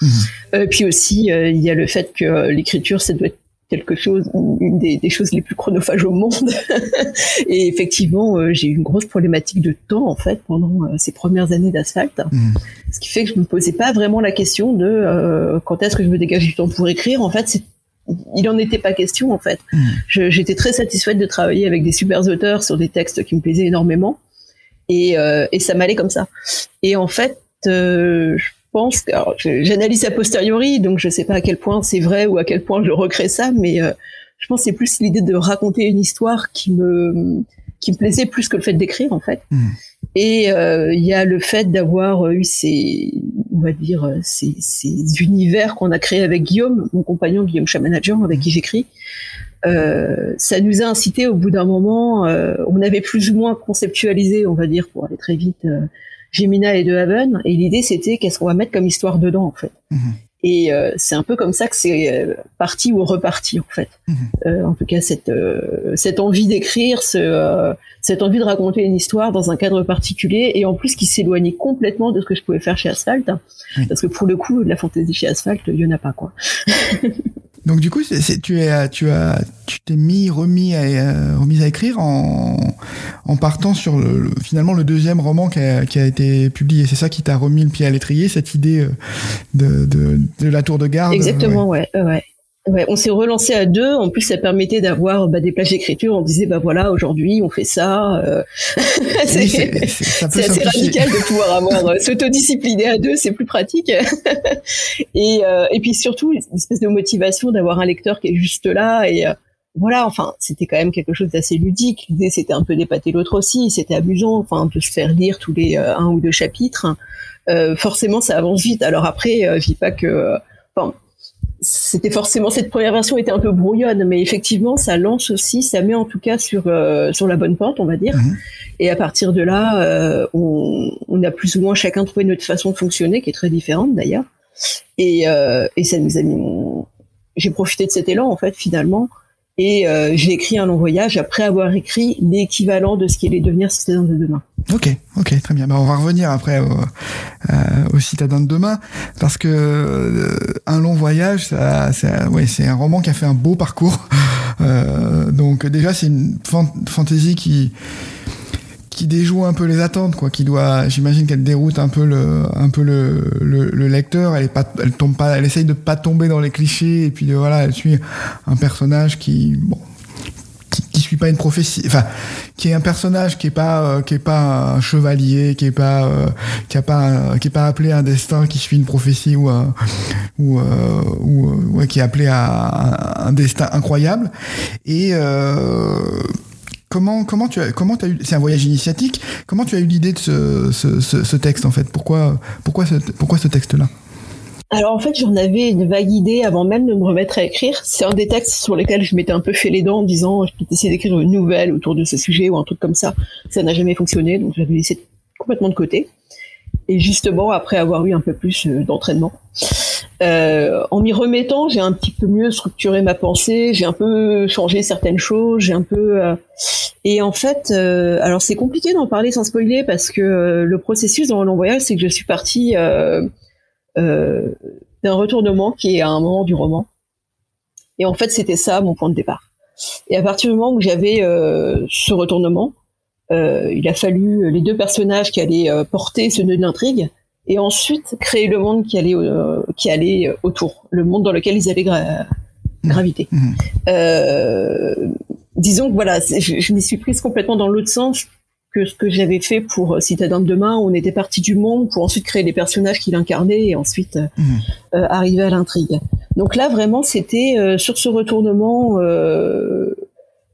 [0.52, 0.66] Mmh.
[0.70, 3.38] puis aussi, il y a le fait que l'écriture, ça doit être
[3.68, 6.50] quelque chose, une des, des, choses les plus chronophages au monde.
[7.46, 11.12] et effectivement, euh, j'ai eu une grosse problématique de temps en fait pendant euh, ces
[11.12, 12.54] premières années d'asphalte, mmh.
[12.92, 15.96] ce qui fait que je me posais pas vraiment la question de euh, quand est-ce
[15.96, 17.20] que je me dégage du temps pour écrire.
[17.20, 17.60] En fait,
[18.34, 19.60] il n'en était pas question en fait.
[19.72, 20.28] Mmh.
[20.30, 23.66] J'étais très satisfaite de travailler avec des super auteurs sur des textes qui me plaisaient
[23.66, 24.18] énormément,
[24.88, 25.16] et,
[25.52, 26.28] et ça m'allait comme ça.
[26.82, 28.38] Et en fait, je
[28.78, 29.04] pense,
[29.38, 32.62] j'analyse a posteriori, donc je sais pas à quel point c'est vrai ou à quel
[32.62, 33.92] point je recrée ça, mais euh,
[34.38, 37.42] je pense que c'est plus l'idée de raconter une histoire qui me
[37.80, 39.40] qui me plaisait plus que le fait d'écrire en fait.
[39.50, 39.68] Hmm.
[40.14, 43.12] Et euh, il y a le fait d'avoir eu ces,
[43.54, 48.24] on va dire, ces, ces univers qu'on a créés avec Guillaume, mon compagnon Guillaume Chamanajan,
[48.24, 48.86] avec qui j'écris.
[49.66, 53.54] Euh, ça nous a incité au bout d'un moment, euh, on avait plus ou moins
[53.54, 55.80] conceptualisé, on va dire, pour aller très vite, euh,
[56.30, 57.40] Gemina et De Haven.
[57.44, 59.72] Et l'idée, c'était qu'est-ce qu'on va mettre comme histoire dedans, en fait.
[59.90, 60.14] Mhm.
[60.44, 63.88] Et euh, c'est un peu comme ça que c'est euh, parti ou reparti, en fait.
[64.06, 64.16] Mhm.
[64.46, 65.32] Euh, en tout cas, cette,
[65.96, 70.64] cette envie d'écrire, ce, cette envie de raconter une histoire dans un cadre particulier, et
[70.64, 73.30] en plus qui s'éloignait complètement de ce que je pouvais faire chez Asphalt.
[73.88, 76.12] Parce que pour le coup, de la fantaisie chez Asphalt, il y en a pas,
[76.12, 76.32] quoi.
[77.68, 78.14] Donc du coup, tu
[78.60, 82.56] es, tu as, tu t'es mis, remis à, euh, remis à écrire en,
[83.26, 86.86] en partant sur le, finalement le deuxième roman qui a, qui a été publié.
[86.86, 88.90] C'est ça qui t'a remis le pied à l'étrier, cette idée euh,
[89.52, 91.12] de, de, de la tour de garde.
[91.12, 92.02] Exactement, ouais, ouais.
[92.02, 92.24] Ouais,
[92.88, 93.94] on s'est relancé à deux.
[93.94, 96.14] En plus, ça permettait d'avoir bah, des plages d'écriture.
[96.14, 98.22] On disait, bah voilà, aujourd'hui, on fait ça.
[98.24, 98.42] Euh...
[99.26, 103.16] c'est assez radical de pouvoir avoir euh, s'autodiscipliner à deux.
[103.16, 103.90] C'est plus pratique.
[105.14, 108.66] et, euh, et puis surtout, une espèce de motivation d'avoir un lecteur qui est juste
[108.66, 109.08] là.
[109.08, 109.32] Et euh,
[109.74, 112.06] voilà, enfin, c'était quand même quelque chose d'assez ludique.
[112.08, 113.70] L'idée, c'était un peu d'épater l'autre aussi.
[113.70, 116.96] C'était amusant, enfin, de se faire lire tous les un ou deux chapitres.
[117.76, 118.82] forcément, ça avance vite.
[118.82, 120.34] Alors après, je dis pas que,
[120.74, 120.94] enfin
[121.70, 125.82] c'était forcément cette première version était un peu brouillonne, mais effectivement, ça lance aussi, ça
[125.82, 128.16] met en tout cas sur euh, sur la bonne porte, on va dire.
[128.16, 128.36] Mhm.
[128.80, 132.42] Et à partir de là, euh, on, on, a plus ou moins chacun trouvé notre
[132.42, 134.24] façon de fonctionner, qui est très différente d'ailleurs.
[134.96, 136.40] Et, euh, et ça nous a mis.
[137.36, 139.08] J'ai profité de cet élan en fait, finalement,
[139.58, 143.40] et euh, j'ai écrit un long voyage après avoir écrit l'équivalent de ce qui allait
[143.40, 144.40] devenir Citadin de demain.
[144.72, 145.66] Ok, ok, très bien.
[145.66, 146.70] Bah, on va revenir après au,
[147.50, 147.54] euh,
[147.92, 148.78] au Citadin de demain
[149.18, 153.26] parce que euh, un long voyage, ça, ça ouais, c'est un roman qui a fait
[153.26, 154.08] un beau parcours.
[154.60, 156.36] Euh, donc déjà, c'est une
[156.88, 157.70] fantaisie qui
[158.98, 162.42] qui déjoue un peu les attentes quoi qui doit j'imagine qu'elle déroute un peu le
[162.56, 164.34] un peu le, le, lecteur.
[164.34, 167.10] Elle est pas elle tombe pas elle essaye de pas tomber dans les clichés et
[167.12, 168.00] puis de, voilà elle suit
[168.48, 169.78] un personnage qui bon
[170.92, 172.04] qui, suit pas une prophétie enfin
[172.56, 175.70] qui est un personnage qui est pas euh, qui est pas un chevalier qui est
[175.70, 176.26] pas euh,
[176.68, 179.48] qui a pas qui est pas appelé à un destin qui suit une prophétie ou
[179.48, 179.74] un,
[180.40, 184.32] ou, euh, ou ouais, qui est appelé à un, un destin incroyable.
[184.86, 185.12] Et
[186.88, 189.20] Comment comment tu as comment as eu c'est un voyage initiatique.
[189.46, 191.90] Comment tu as eu l'idée de ce, ce, ce, texte en fait?
[191.90, 193.88] Pourquoi pourquoi ce, pourquoi ce texte là
[194.70, 197.80] alors en fait j'en avais une vague idée avant même de me remettre à écrire.
[197.84, 200.44] C'est un des textes sur lesquels je m'étais un peu fait les dents en disant
[200.44, 203.14] je peux essayer d'écrire une nouvelle autour de ce sujet ou un truc comme ça.
[203.48, 205.02] Ça n'a jamais fonctionné donc j'avais laissé
[205.38, 206.08] complètement de côté.
[206.86, 209.32] Et justement après avoir eu un peu plus euh, d'entraînement
[210.20, 214.48] euh, en m'y remettant, j'ai un petit peu mieux structuré ma pensée, j'ai un peu
[214.48, 216.34] changé certaines choses, j'ai un peu euh,
[217.04, 221.28] et en fait, euh, alors c'est compliqué d'en parler sans spoiler parce que le processus
[221.28, 222.74] dans le long voyage, c'est que je suis partie
[223.94, 224.42] d'un
[225.04, 226.86] retournement qui est à un moment du roman.
[228.00, 229.50] Et en fait, c'était ça mon point de départ.
[230.08, 232.72] Et à partir du moment où j'avais ce retournement,
[233.30, 237.08] il a fallu les deux personnages qui allaient porter ce nœud d'intrigue
[237.48, 241.56] et ensuite créer le monde qui allait euh, qui allait autour, le monde dans lequel
[241.56, 241.86] ils allaient
[242.84, 243.28] graviter.
[243.30, 243.36] Mmh.
[243.36, 243.56] Mmh.
[243.88, 244.94] Euh,
[245.56, 248.26] disons que voilà, je, je m'y suis prise complètement dans l'autre sens
[248.72, 251.90] que ce que j'avais fait pour Citadin de demain, où on était parti du monde
[251.90, 254.42] pour ensuite créer les personnages qu'il incarnait et ensuite mmh.
[254.94, 255.98] euh, arriver à l'intrigue.
[256.36, 259.94] Donc là, vraiment, c'était euh, sur ce retournement, euh,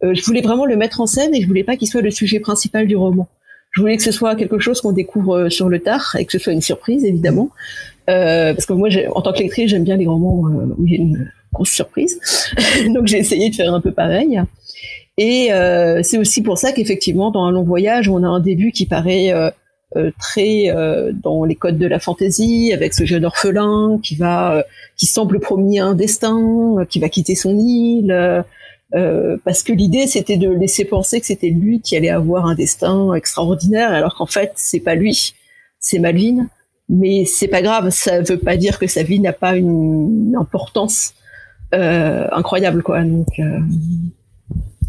[0.02, 2.40] je voulais vraiment le mettre en scène et je voulais pas qu'il soit le sujet
[2.40, 3.26] principal du roman.
[3.74, 6.32] Je voulais que ce soit quelque chose qu'on découvre euh, sur le tard et que
[6.32, 7.50] ce soit une surprise, évidemment.
[8.08, 10.92] Euh, parce que moi, en tant que lectrice, j'aime bien les romans euh, où il
[10.92, 12.20] y a une grosse surprise.
[12.94, 14.40] Donc j'ai essayé de faire un peu pareil.
[15.16, 18.72] Et euh, c'est aussi pour ça qu'effectivement, dans un long voyage, on a un début
[18.72, 19.50] qui paraît euh,
[19.96, 20.74] euh très
[21.22, 24.64] dans les codes de la fantaisie, avec ce jeune orphelin qui va,
[24.96, 28.44] qui semble promis un destin, qui va quitter son île.
[28.94, 32.54] Euh, parce que l'idée c'était de laisser penser que c'était lui qui allait avoir un
[32.54, 35.35] destin extraordinaire, alors qu'en fait c'est pas lui,
[35.80, 36.48] c'est Malvin.
[36.90, 41.14] Mais c'est pas grave, ça veut pas dire que sa vie n'a pas une importance
[41.72, 43.02] incroyable quoi.
[43.02, 43.26] Donc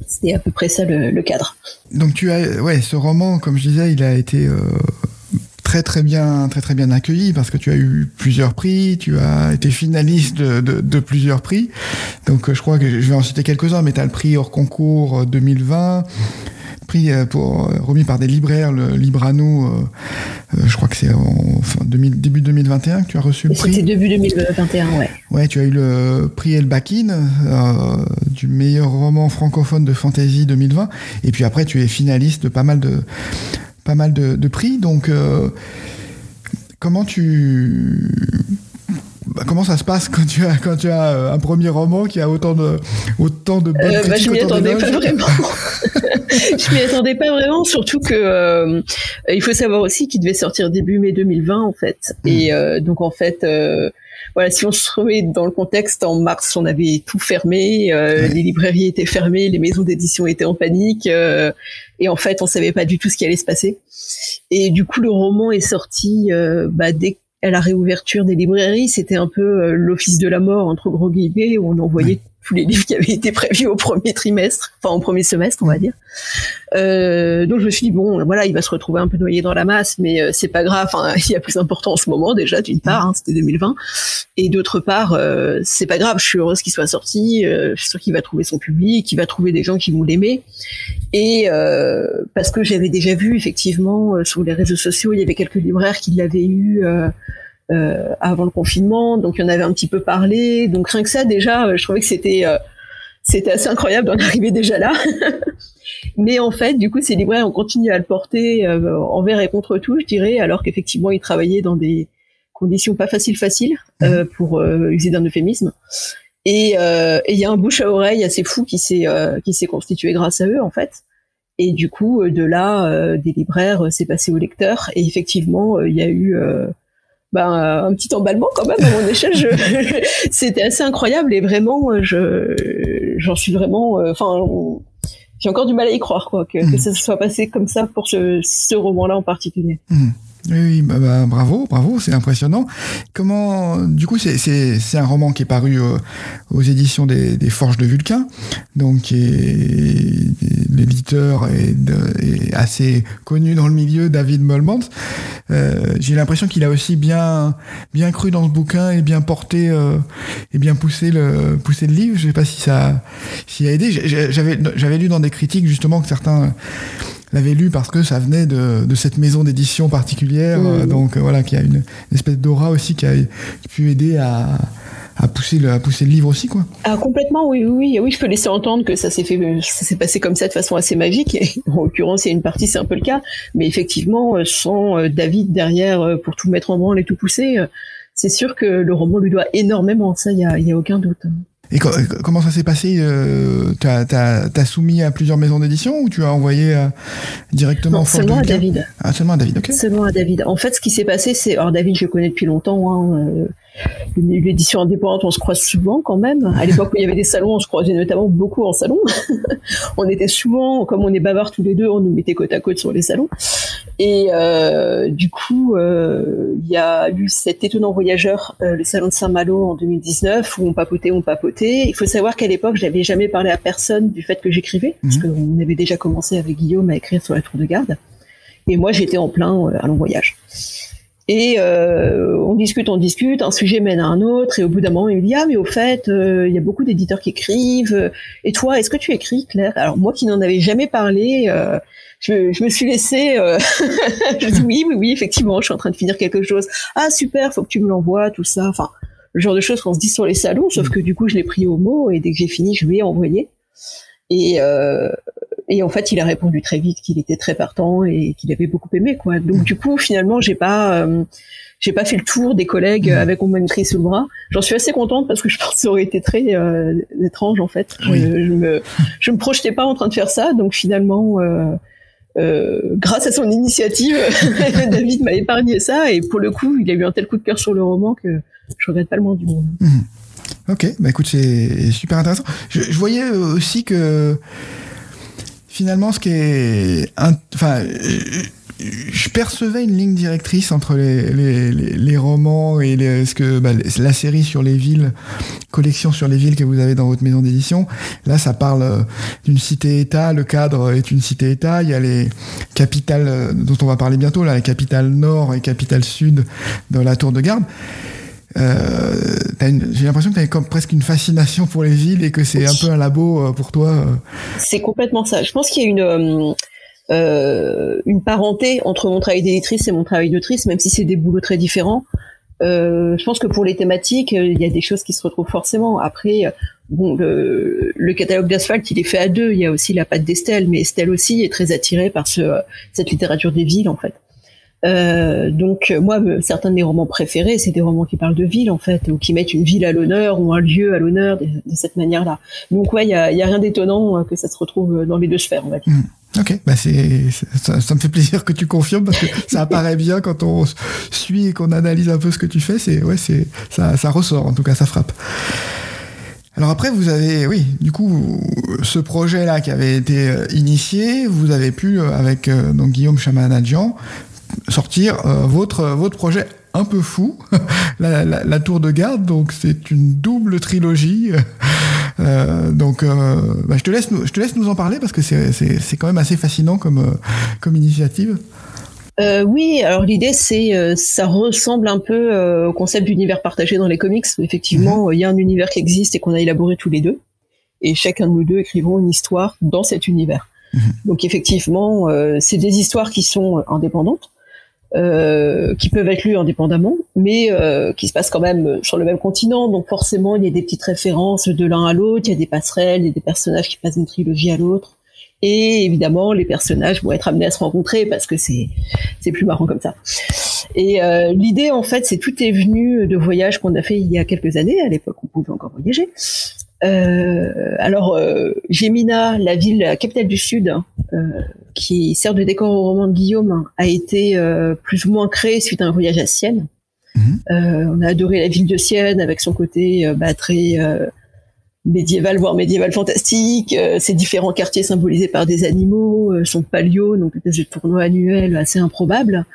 [0.07, 1.55] c'était à peu près ça le, cadre.
[1.91, 4.59] Donc tu as, ouais, ce roman, comme je disais, il a été euh,
[5.75, 9.19] très très bien, très très bien accueilli parce que tu as eu plusieurs prix, tu
[9.19, 11.69] as été finaliste de, de, plusieurs prix.
[12.27, 14.51] Donc je crois que je vais en citer quelques-uns, mais tu as le prix hors
[14.51, 16.05] concours 2020
[16.85, 21.11] prix euh, pour, euh, remis par des libraires, le Librano, euh, je crois que c'est
[21.13, 23.73] en début 2021 que tu as reçu le prix.
[23.73, 25.09] C'était début 2021, ouais.
[25.31, 27.07] Ouais, tu as eu le prix Elbakin
[28.27, 30.89] du meilleur roman francophone de fantasy 2020.
[31.23, 33.01] Et puis après, tu es finaliste de pas mal de,
[33.85, 34.77] pas mal de, prix.
[34.79, 35.09] Donc,
[36.79, 38.11] comment tu
[39.35, 42.05] bah, comment ça se passe quand tu as quand tu as euh, un premier roman
[42.05, 42.77] qui a autant de
[43.19, 45.27] autant de bonnes euh, bah, je m'y attendais pas vraiment.
[46.29, 48.81] je m'y attendais pas vraiment, surtout que euh,
[49.27, 52.15] il faut savoir aussi qu'il devait sortir début mai 2020 en fait.
[52.23, 52.29] Hmm.
[52.29, 53.45] Et euh, donc en fait.
[54.35, 58.41] voilà, si on se remet dans le contexte, en mars, on avait tout fermé, les
[58.41, 62.85] librairies étaient fermées, les maisons d'édition étaient en panique, et en fait, on savait pas
[62.85, 63.77] du tout ce qui allait se passer.
[64.51, 66.31] Et du coup, le roman est sorti
[66.69, 67.17] bah, dès
[67.51, 71.57] la réouverture des librairies, c'était un peu euh, l'office de la mort entre gros guillemets
[71.57, 74.99] où on envoyait tous les livres qui avaient été prévus au premier trimestre, enfin au
[74.99, 75.93] premier semestre, on va dire.
[76.75, 79.41] Euh, donc je me suis dit bon, voilà, il va se retrouver un peu noyé
[79.41, 80.89] dans la masse, mais euh, c'est pas grave.
[81.17, 83.75] il y a plus important en ce moment déjà, d'une part, hein, c'était 2020,
[84.37, 86.17] et d'autre part, euh, c'est pas grave.
[86.19, 87.45] Je suis heureuse qu'il soit sorti.
[87.45, 89.91] Euh, je suis sûre qu'il va trouver son public, qu'il va trouver des gens qui
[89.91, 90.43] vont l'aimer,
[91.13, 91.47] et
[92.35, 95.97] parce que j'avais déjà vu effectivement sur les réseaux sociaux, il y avait quelques libraires
[95.97, 96.85] qui l'avaient eu.
[97.71, 100.67] Euh, avant le confinement, donc il y en avait un petit peu parlé.
[100.67, 102.59] Donc rien que ça, déjà, euh, je trouvais que c'était euh,
[103.23, 104.93] c'était assez incroyable d'en arriver déjà là.
[106.17, 109.79] Mais en fait, du coup, ces libraires ont continué à le porter envers et contre
[109.79, 112.07] tout, je dirais, alors qu'effectivement, ils travaillaient dans des
[112.53, 114.25] conditions pas faciles faciles, mmh.
[114.37, 115.73] pour user d'un euphémisme.
[116.45, 119.05] Et il y a un bouche à oreille assez fou qui s'est
[119.43, 120.91] qui s'est constitué grâce à eux, en fait.
[121.57, 124.89] Et du coup, de là, des libraires, c'est passé au lecteur.
[124.95, 126.35] Et effectivement, il y a eu
[127.35, 129.33] ben, un petit emballement quand même à mon échelle.
[130.31, 132.55] C'était assez incroyable et vraiment, je,
[133.17, 134.41] j'en suis vraiment, euh, enfin,
[135.39, 136.79] j'ai encore du mal à y croire quoi que, que mm.
[136.79, 139.79] ça soit passé comme ça pour ce, ce roman-là en particulier.
[139.89, 140.09] Mm.
[140.49, 142.65] Oui, bah, bah, bravo, bravo, c'est impressionnant.
[143.13, 145.97] Comment, du coup, c'est un roman qui est paru euh,
[146.51, 148.27] aux éditions des, des, Forges de Vulcain,
[148.75, 149.11] donc
[150.69, 151.75] l'éditeur est,
[152.19, 154.81] est, assez connu dans le milieu, David Molmans.
[155.51, 157.55] Euh, J'ai l'impression qu'il a aussi bien
[157.93, 159.97] bien cru dans ce bouquin et bien porté euh,
[160.53, 162.17] et bien poussé le poussé le livre.
[162.17, 163.03] Je sais pas si ça
[163.45, 163.91] s'y a aidé.
[163.91, 166.53] J'avais lu dans des critiques justement que certains
[167.35, 171.19] l'avait lu parce que ça venait de, de cette maison d'édition particulière, euh, donc euh,
[171.19, 173.11] voilà, qui a une, espèce d'aura aussi qui a,
[173.69, 174.57] pu aider à,
[175.17, 176.65] à pousser le à pousser le livre aussi quoi.
[176.85, 179.97] Ah complètement oui oui oui je peux laisser entendre que ça s'est fait ça s'est
[179.97, 182.67] passé comme ça de façon assez magique et en l'occurrence il y a une partie
[182.67, 183.21] c'est un peu le cas
[183.53, 187.57] mais effectivement euh, sans David derrière pour tout mettre en branle et tout pousser
[188.13, 190.77] c'est sûr que le roman lui doit énormément ça il y a il y a
[190.77, 191.25] aucun doute.
[191.71, 196.23] Et comment ça s'est passé euh, T'as as, soumis à plusieurs maisons d'édition ou tu
[196.23, 196.87] as envoyé euh,
[197.53, 198.87] directement non, seulement à David.
[199.03, 199.71] Ah, seulement à David, ok.
[199.71, 200.43] Seulement à David.
[200.45, 201.57] En fait, ce qui s'est passé, c'est...
[201.57, 202.91] Alors David, je le connais depuis longtemps.
[202.93, 203.47] Hein,
[204.17, 206.45] l'édition indépendante, on se croise souvent quand même.
[206.57, 208.99] À l'époque où il y avait des salons, on se croisait notamment beaucoup en salon.
[209.97, 212.59] on était souvent, comme on est bavards tous les deux, on nous mettait côte à
[212.59, 213.29] côte sur les salons.
[213.97, 219.07] Et euh, du coup, euh, il y a eu cet étonnant voyageur, euh, le salon
[219.07, 221.85] de Saint-Malo en 2019, où on papotait, on papotait.
[221.87, 225.17] Il faut savoir qu'à l'époque, j'avais jamais parlé à personne du fait que j'écrivais, parce
[225.17, 225.55] mhm.
[225.55, 227.97] qu'on avait déjà commencé avec Guillaume à écrire sur la tour de garde.
[228.67, 230.35] Et moi, j'étais en plein à long voyage.
[231.27, 234.79] Et euh, on discute, on discute, un sujet mène à un autre, et au bout
[234.79, 237.19] d'un moment, il me dit ah mais au fait, euh, il y a beaucoup d'éditeurs
[237.19, 238.11] qui écrivent.
[238.43, 239.73] Et toi, est-ce que tu écris, Claire?
[239.75, 241.79] Alors moi qui n'en avais jamais parlé, euh,
[242.19, 243.37] je, je, me suis laissée.
[243.39, 243.57] Euh,
[244.39, 246.67] je dis oui, oui, oui, effectivement, je suis en train de finir quelque chose.
[246.95, 248.67] Ah super, faut que tu me l'envoies, tout ça.
[248.69, 248.89] Enfin,
[249.33, 250.69] le genre de choses qu'on se dit sur les salons.
[250.69, 252.85] Sauf que du coup, je l'ai pris au mot, et dès que j'ai fini, je
[252.85, 253.49] lui ai envoyé.
[254.29, 255.09] Et, euh,
[255.67, 258.67] et en fait, il a répondu très vite qu'il était très partant et qu'il avait
[258.67, 259.39] beaucoup aimé, quoi.
[259.39, 261.23] Donc du coup, finalement, j'ai pas, euh,
[261.79, 264.27] j'ai pas fait le tour des collègues avec mon cri sous le bras.
[264.51, 267.59] J'en suis assez contente parce que je pense que ça aurait été très euh, étrange
[267.59, 267.97] en fait.
[267.99, 268.83] Je, me,
[269.19, 271.39] je me projetais pas en train de faire ça, donc finalement.
[271.39, 271.75] Euh,
[272.37, 274.17] euh grâce à son initiative,
[274.91, 277.43] David m'a épargné ça et pour le coup, il a eu un tel coup de
[277.43, 278.41] cœur sur le roman que
[278.77, 279.65] je regrette pas le moins du monde.
[279.79, 279.87] Mmh.
[280.67, 282.43] Ok, bah écoute, c'est super intéressant.
[282.69, 284.37] Je, je, voyais aussi que
[285.75, 287.11] finalement, ce qui est,
[287.53, 287.83] enfin,
[288.79, 294.45] je percevais une ligne directrice entre les, les, romans et ce que bah, la série
[294.45, 295.11] sur les villes,
[295.71, 297.87] collection sur les villes que vous avez dans votre maison d'édition.
[298.25, 299.01] Là, ça parle euh,
[299.43, 300.31] d'une cité-État.
[300.31, 301.83] Le cadre est une cité-État.
[301.83, 302.29] Il y a les
[302.73, 306.45] capitales euh, dont on va parler bientôt, là, les capitales nord et capitales sud
[306.89, 307.63] de la tour de garde.
[308.57, 309.13] Euh,
[309.91, 312.65] j'ai l'impression que tu as comme presque une fascination pour les villes et que c'est
[312.65, 314.05] un peu un labo pour toi.
[314.57, 315.43] C'est complètement ça.
[315.43, 316.55] Je pense qu'il y a une
[317.11, 321.15] euh, une parenté entre mon travail d'éditrice et mon travail d'autrice, même si c'est des
[321.15, 322.03] boulots très différents.
[322.63, 325.21] Euh, je pense que pour les thématiques, euh, il y a des choses qui se
[325.21, 325.99] retrouvent forcément.
[325.99, 326.43] Après,
[326.89, 329.51] bon, le, le catalogue d'asphalte, il est fait à deux.
[329.51, 332.59] Il y a aussi la patte d'Estelle, mais Estelle aussi est très attirée par ce,
[332.93, 334.13] cette littérature des villes, en fait.
[334.83, 338.71] Euh, donc moi, certains de mes romans préférés, c'est des romans qui parlent de villes
[338.71, 341.47] en fait, ou qui mettent une ville à l'honneur ou un lieu à l'honneur de,
[341.73, 342.39] cette manière-là.
[342.71, 345.63] Donc ouais, il y a, rien d'étonnant que ça se retrouve dans les deux sphères,
[345.65, 345.93] on va dire.
[345.93, 346.39] Mmh.
[346.39, 350.19] Ok, bah c'est ça, me fait plaisir que tu confirmes parce que ça apparaît bien
[350.19, 350.65] quand on
[351.09, 352.77] suit et qu'on analyse un peu ce que tu fais.
[352.77, 355.13] C'est ouais, c'est ça, ça ressort en tout cas, ça frappe.
[356.57, 358.39] Alors après, vous avez, oui, du coup,
[358.81, 363.17] ce projet-là qui avait été euh, initié, vous avez pu, euh, avec euh, donc Guillaume
[363.17, 363.95] Chamanadjian,
[364.69, 367.37] sortir votre, votre projet un peu fou,
[367.99, 369.25] la, la, la, Tour de Garde.
[369.25, 371.31] Donc c'est une double trilogie.
[372.19, 373.35] Euh, donc euh,
[373.67, 376.07] bah, je te laisse nous, je te laisse nous en parler parce que c'est quand
[376.07, 377.11] même assez fascinant comme euh,
[377.59, 378.37] comme initiative.
[379.19, 383.97] Euh, oui, alors l'idée c'est ça ressemble un peu au concept d'univers partagé dans les
[383.97, 384.25] comics.
[384.37, 385.13] Où effectivement, mhm.
[385.13, 387.19] il y a un univers qui existe et qu'on a élaboré tous les deux,
[387.81, 390.47] et chacun de nous deux écrivons une histoire dans cet univers.
[390.73, 390.81] Mhm.
[391.03, 392.07] Donc effectivement,
[392.39, 394.31] c'est des histoires qui sont indépendantes,
[394.93, 399.05] euh, qui peuvent être lus indépendamment, mais euh, qui se passent quand même sur le
[399.05, 399.67] même continent.
[399.67, 402.37] Donc forcément, il y a des petites références de l'un à l'autre, il y a
[402.37, 404.97] des passerelles, il y a des personnages qui passent d'une trilogie à l'autre.
[405.41, 408.69] Et évidemment, les personnages vont être amenés à se rencontrer parce que c'est
[409.19, 409.95] c'est plus marrant comme ça.
[410.75, 414.11] Et euh, l'idée, en fait, c'est tout est venu de voyages qu'on a fait il
[414.11, 414.81] y a quelques années.
[414.81, 416.09] À l'époque, on pouvait encore voyager.
[416.83, 420.73] Euh, alors, euh, Gémina, la ville, la capitale du Sud,
[421.13, 421.17] euh,
[421.73, 425.61] qui sert de décor au roman de Guillaume, a été euh, plus ou moins créée
[425.61, 426.67] suite à un voyage à Sienne.
[427.15, 427.39] Mhm.
[427.49, 430.77] on a adoré la ville de Sienne avec son côté bah, très
[431.85, 437.63] médiéval, voire médiéval fantastique, ses différents quartiers symbolisés par des animaux, son palio, donc des
[437.63, 439.45] tournois annuels assez improbables.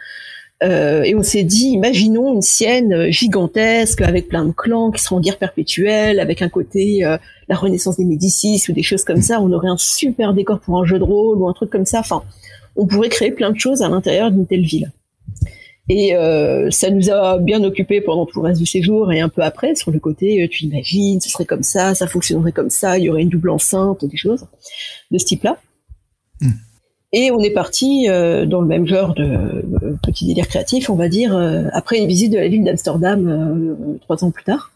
[0.62, 5.16] Euh, et on s'est dit, imaginons une Sienne gigantesque avec plein de clans qui seront
[5.16, 7.16] en guerre perpétuelle, avec un côté euh,
[7.48, 9.40] la renaissance des Médicis ou des choses comme ça.
[9.40, 12.00] On aurait un super décor pour un jeu de rôle ou un truc comme ça.
[12.00, 12.22] Enfin,
[12.76, 14.92] on pourrait créer plein de choses à l'intérieur d'une telle ville.
[15.88, 19.28] Et euh, ça nous a bien occupé pendant tout le reste du séjour et un
[19.28, 22.96] peu après sur le côté, tu imagines, ce serait comme ça, ça fonctionnerait comme ça,
[22.96, 24.46] il y aurait une double enceinte, des choses
[25.10, 25.58] de ce type-là.
[26.40, 26.50] Hmm.
[27.12, 30.94] Et on est parti euh, dans le même genre de euh, petit délire créatif, on
[30.94, 34.72] va dire, euh, après une visite de la ville d'Amsterdam trois ans plus tard.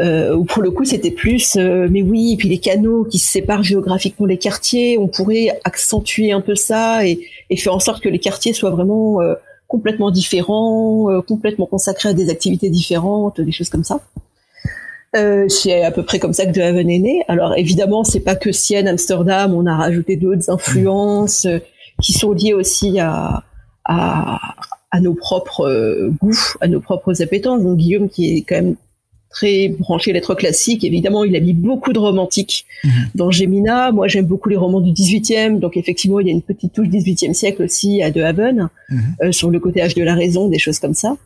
[0.00, 4.38] où pour le coup c'était plus, mais oui, puis les canaux qui séparent géographiquement les
[4.38, 8.52] quartiers, on pourrait accentuer un peu ça et, et faire en sorte que les quartiers
[8.52, 9.18] soient vraiment
[9.68, 14.00] complètement différents, complètement consacrés à des activités différentes, des choses comme ça.
[15.16, 17.24] Euh, c'est à peu près comme ça que De Haven est né.
[17.28, 21.58] Alors évidemment, c'est pas que Sienne, Amsterdam, on a rajouté d'autres influences euh,
[22.00, 23.42] qui sont liées aussi à,
[23.84, 24.38] à,
[24.90, 27.62] à nos propres euh, goûts, à nos propres appétences.
[27.62, 28.76] Donc Guillaume, qui est quand même
[29.30, 32.90] très branché lettres classiques, évidemment, il a mis beaucoup de romantique mhm.
[33.14, 33.92] dans Gemina.
[33.92, 36.88] Moi, j'aime beaucoup les romans du 18e, donc effectivement, il y a une petite touche
[36.88, 39.00] 18e siècle aussi à De Haven, mhm.
[39.22, 41.16] euh, sur le côté âge de la raison, des choses comme ça.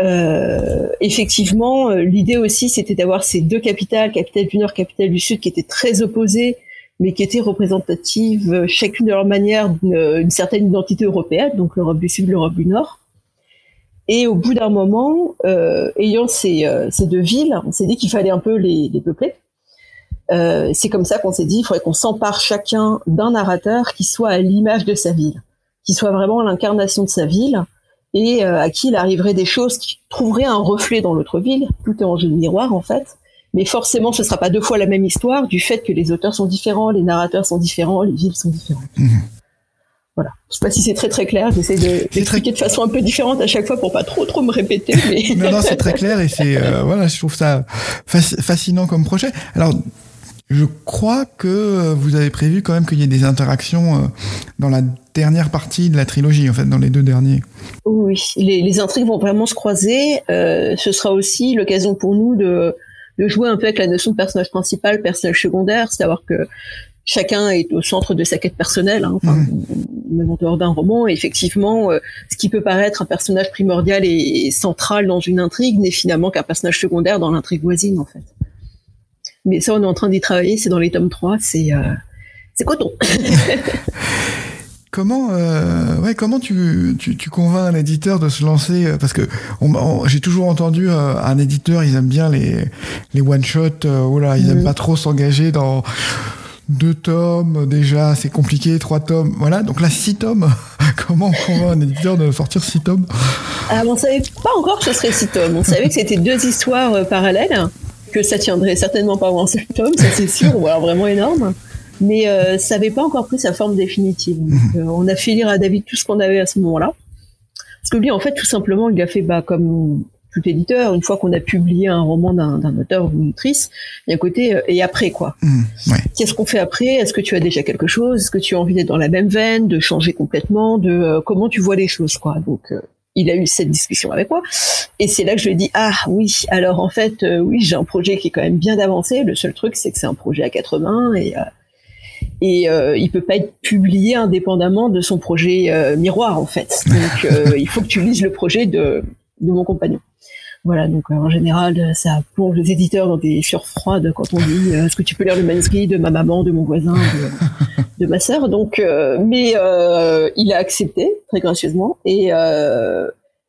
[0.00, 5.18] Euh, effectivement, euh, l'idée aussi, c'était d'avoir ces deux capitales, capitale du Nord, capitale du
[5.18, 6.56] Sud, qui étaient très opposées,
[7.00, 11.98] mais qui étaient représentatives, euh, chacune de leur manière, d'une certaine identité européenne, donc l'Europe
[11.98, 13.00] du Sud, l'Europe du Nord.
[14.08, 18.08] Et au bout d'un moment, euh, ayant ces, ces, deux villes, on s'est dit qu'il
[18.08, 19.34] fallait un peu les, les peupler.
[20.32, 24.04] Euh, c'est comme ça qu'on s'est dit, il faudrait qu'on s'empare chacun d'un narrateur qui
[24.04, 25.42] soit à l'image de sa ville,
[25.84, 27.64] qui soit vraiment l'incarnation de sa ville,
[28.16, 31.68] et euh, à qui il arriverait des choses qui trouveraient un reflet dans l'autre ville.
[31.84, 33.18] Tout est en jeu de miroir en fait.
[33.52, 36.34] Mais forcément, ce sera pas deux fois la même histoire du fait que les auteurs
[36.34, 38.84] sont différents, les narrateurs sont différents, les villes sont différentes.
[38.96, 39.20] Mhm.
[40.14, 40.30] Voilà.
[40.50, 41.50] Je sais pas si c'est très très clair.
[41.52, 44.40] J'essaie de d'expliquer de façon un peu différente à chaque fois pour pas trop trop
[44.40, 44.94] me répéter.
[45.10, 45.34] Mais...
[45.36, 47.66] non, non, c'est très clair et c'est euh, voilà, je trouve ça
[48.06, 49.28] fascinant comme projet.
[49.54, 49.74] Alors
[50.48, 54.06] je crois que vous avez prévu quand même qu'il y ait des interactions euh,
[54.58, 54.80] dans la
[55.14, 57.42] dernière partie de la trilogie, en fait, dans les deux derniers.
[57.84, 60.20] Oui, les, les intrigues vont vraiment se croiser.
[60.30, 62.76] Euh, ce sera aussi l'occasion pour nous de,
[63.18, 66.46] de, jouer un peu avec la notion de personnage principal, personnage secondaire, c'est-à-dire que
[67.04, 70.16] chacun est au centre de sa quête personnelle, hein, enfin, mmh.
[70.16, 71.08] même en dehors d'un roman.
[71.08, 71.98] effectivement, euh,
[72.30, 76.44] ce qui peut paraître un personnage primordial et, central dans une intrigue n'est finalement qu'un
[76.44, 78.22] personnage secondaire dans l'intrigue voisine, en fait.
[79.46, 81.94] Mais ça, on est en train d'y travailler, c'est dans les tomes 3, c'est euh,
[82.54, 82.90] c'est coton.
[84.92, 89.28] Comment, euh, ouais, comment tu, tu, tu, convaincs un éditeur de se lancer Parce que
[90.06, 92.64] j'ai toujours entendu un éditeur, ils aiment bien les,
[93.12, 93.84] les one shot.
[93.84, 94.50] voilà, ils mmh.
[94.50, 95.82] aiment pas trop s'engager dans
[96.68, 99.62] deux tomes, déjà, c'est compliqué, trois tomes, voilà.
[99.62, 100.50] Donc là, six tomes.
[101.06, 103.06] Comment on convainc un éditeur de sortir six tomes?
[103.70, 105.56] Ah, On savait pas encore que ce serait six tomes.
[105.56, 107.68] On savait que c'était deux histoires euh, parallèles,
[108.16, 111.52] que ça tiendrait certainement pas en seul tome, ça c'est sûr, ou alors vraiment énorme.
[112.00, 114.38] Mais euh, ça n'avait pas encore pris sa forme définitive.
[114.40, 114.58] Mhm.
[114.76, 116.94] Euh, on a fait lire à David tout ce qu'on avait à ce moment-là.
[117.82, 121.02] Parce que lui, en fait, tout simplement, il a fait bah, comme tout éditeur, une
[121.02, 123.70] fois qu'on a publié un roman d'un auteur ou d'une autrice,
[124.06, 125.36] il y a un côté euh, et après quoi.
[125.42, 125.62] Mmh,
[126.16, 126.86] Qu'est-ce qu'on fait après?
[126.86, 128.22] Est-ce que tu as déjà quelque chose?
[128.22, 131.20] Est-ce que tu as envie d'être dans la même veine, de changer complètement, de euh,
[131.20, 132.36] comment tu vois les choses quoi?
[132.46, 132.80] Donc euh,
[133.16, 134.42] il a eu cette discussion avec moi
[134.98, 137.74] et c'est là que je lui ai dit ah oui alors en fait oui j'ai
[137.74, 139.24] un projet qui est quand même bien avancé.
[139.24, 141.34] Le seul truc c'est que c'est un projet à quatre mains et
[142.40, 146.84] et il peut pas être publié indépendamment de son projet miroir en fait.
[146.86, 149.02] Donc il faut que tu lises le projet de
[149.40, 150.00] de mon compagnon.
[150.66, 154.38] Voilà, donc euh, en général, ça plonge les éditeurs dans des sueurs froides quand on
[154.38, 156.96] dit euh, est-ce que tu peux lire le manuscrit de ma maman, de mon voisin,
[158.00, 158.48] de, ma sœur?
[158.48, 159.54] Donc, euh, mais
[160.36, 162.32] il a accepté très gracieusement et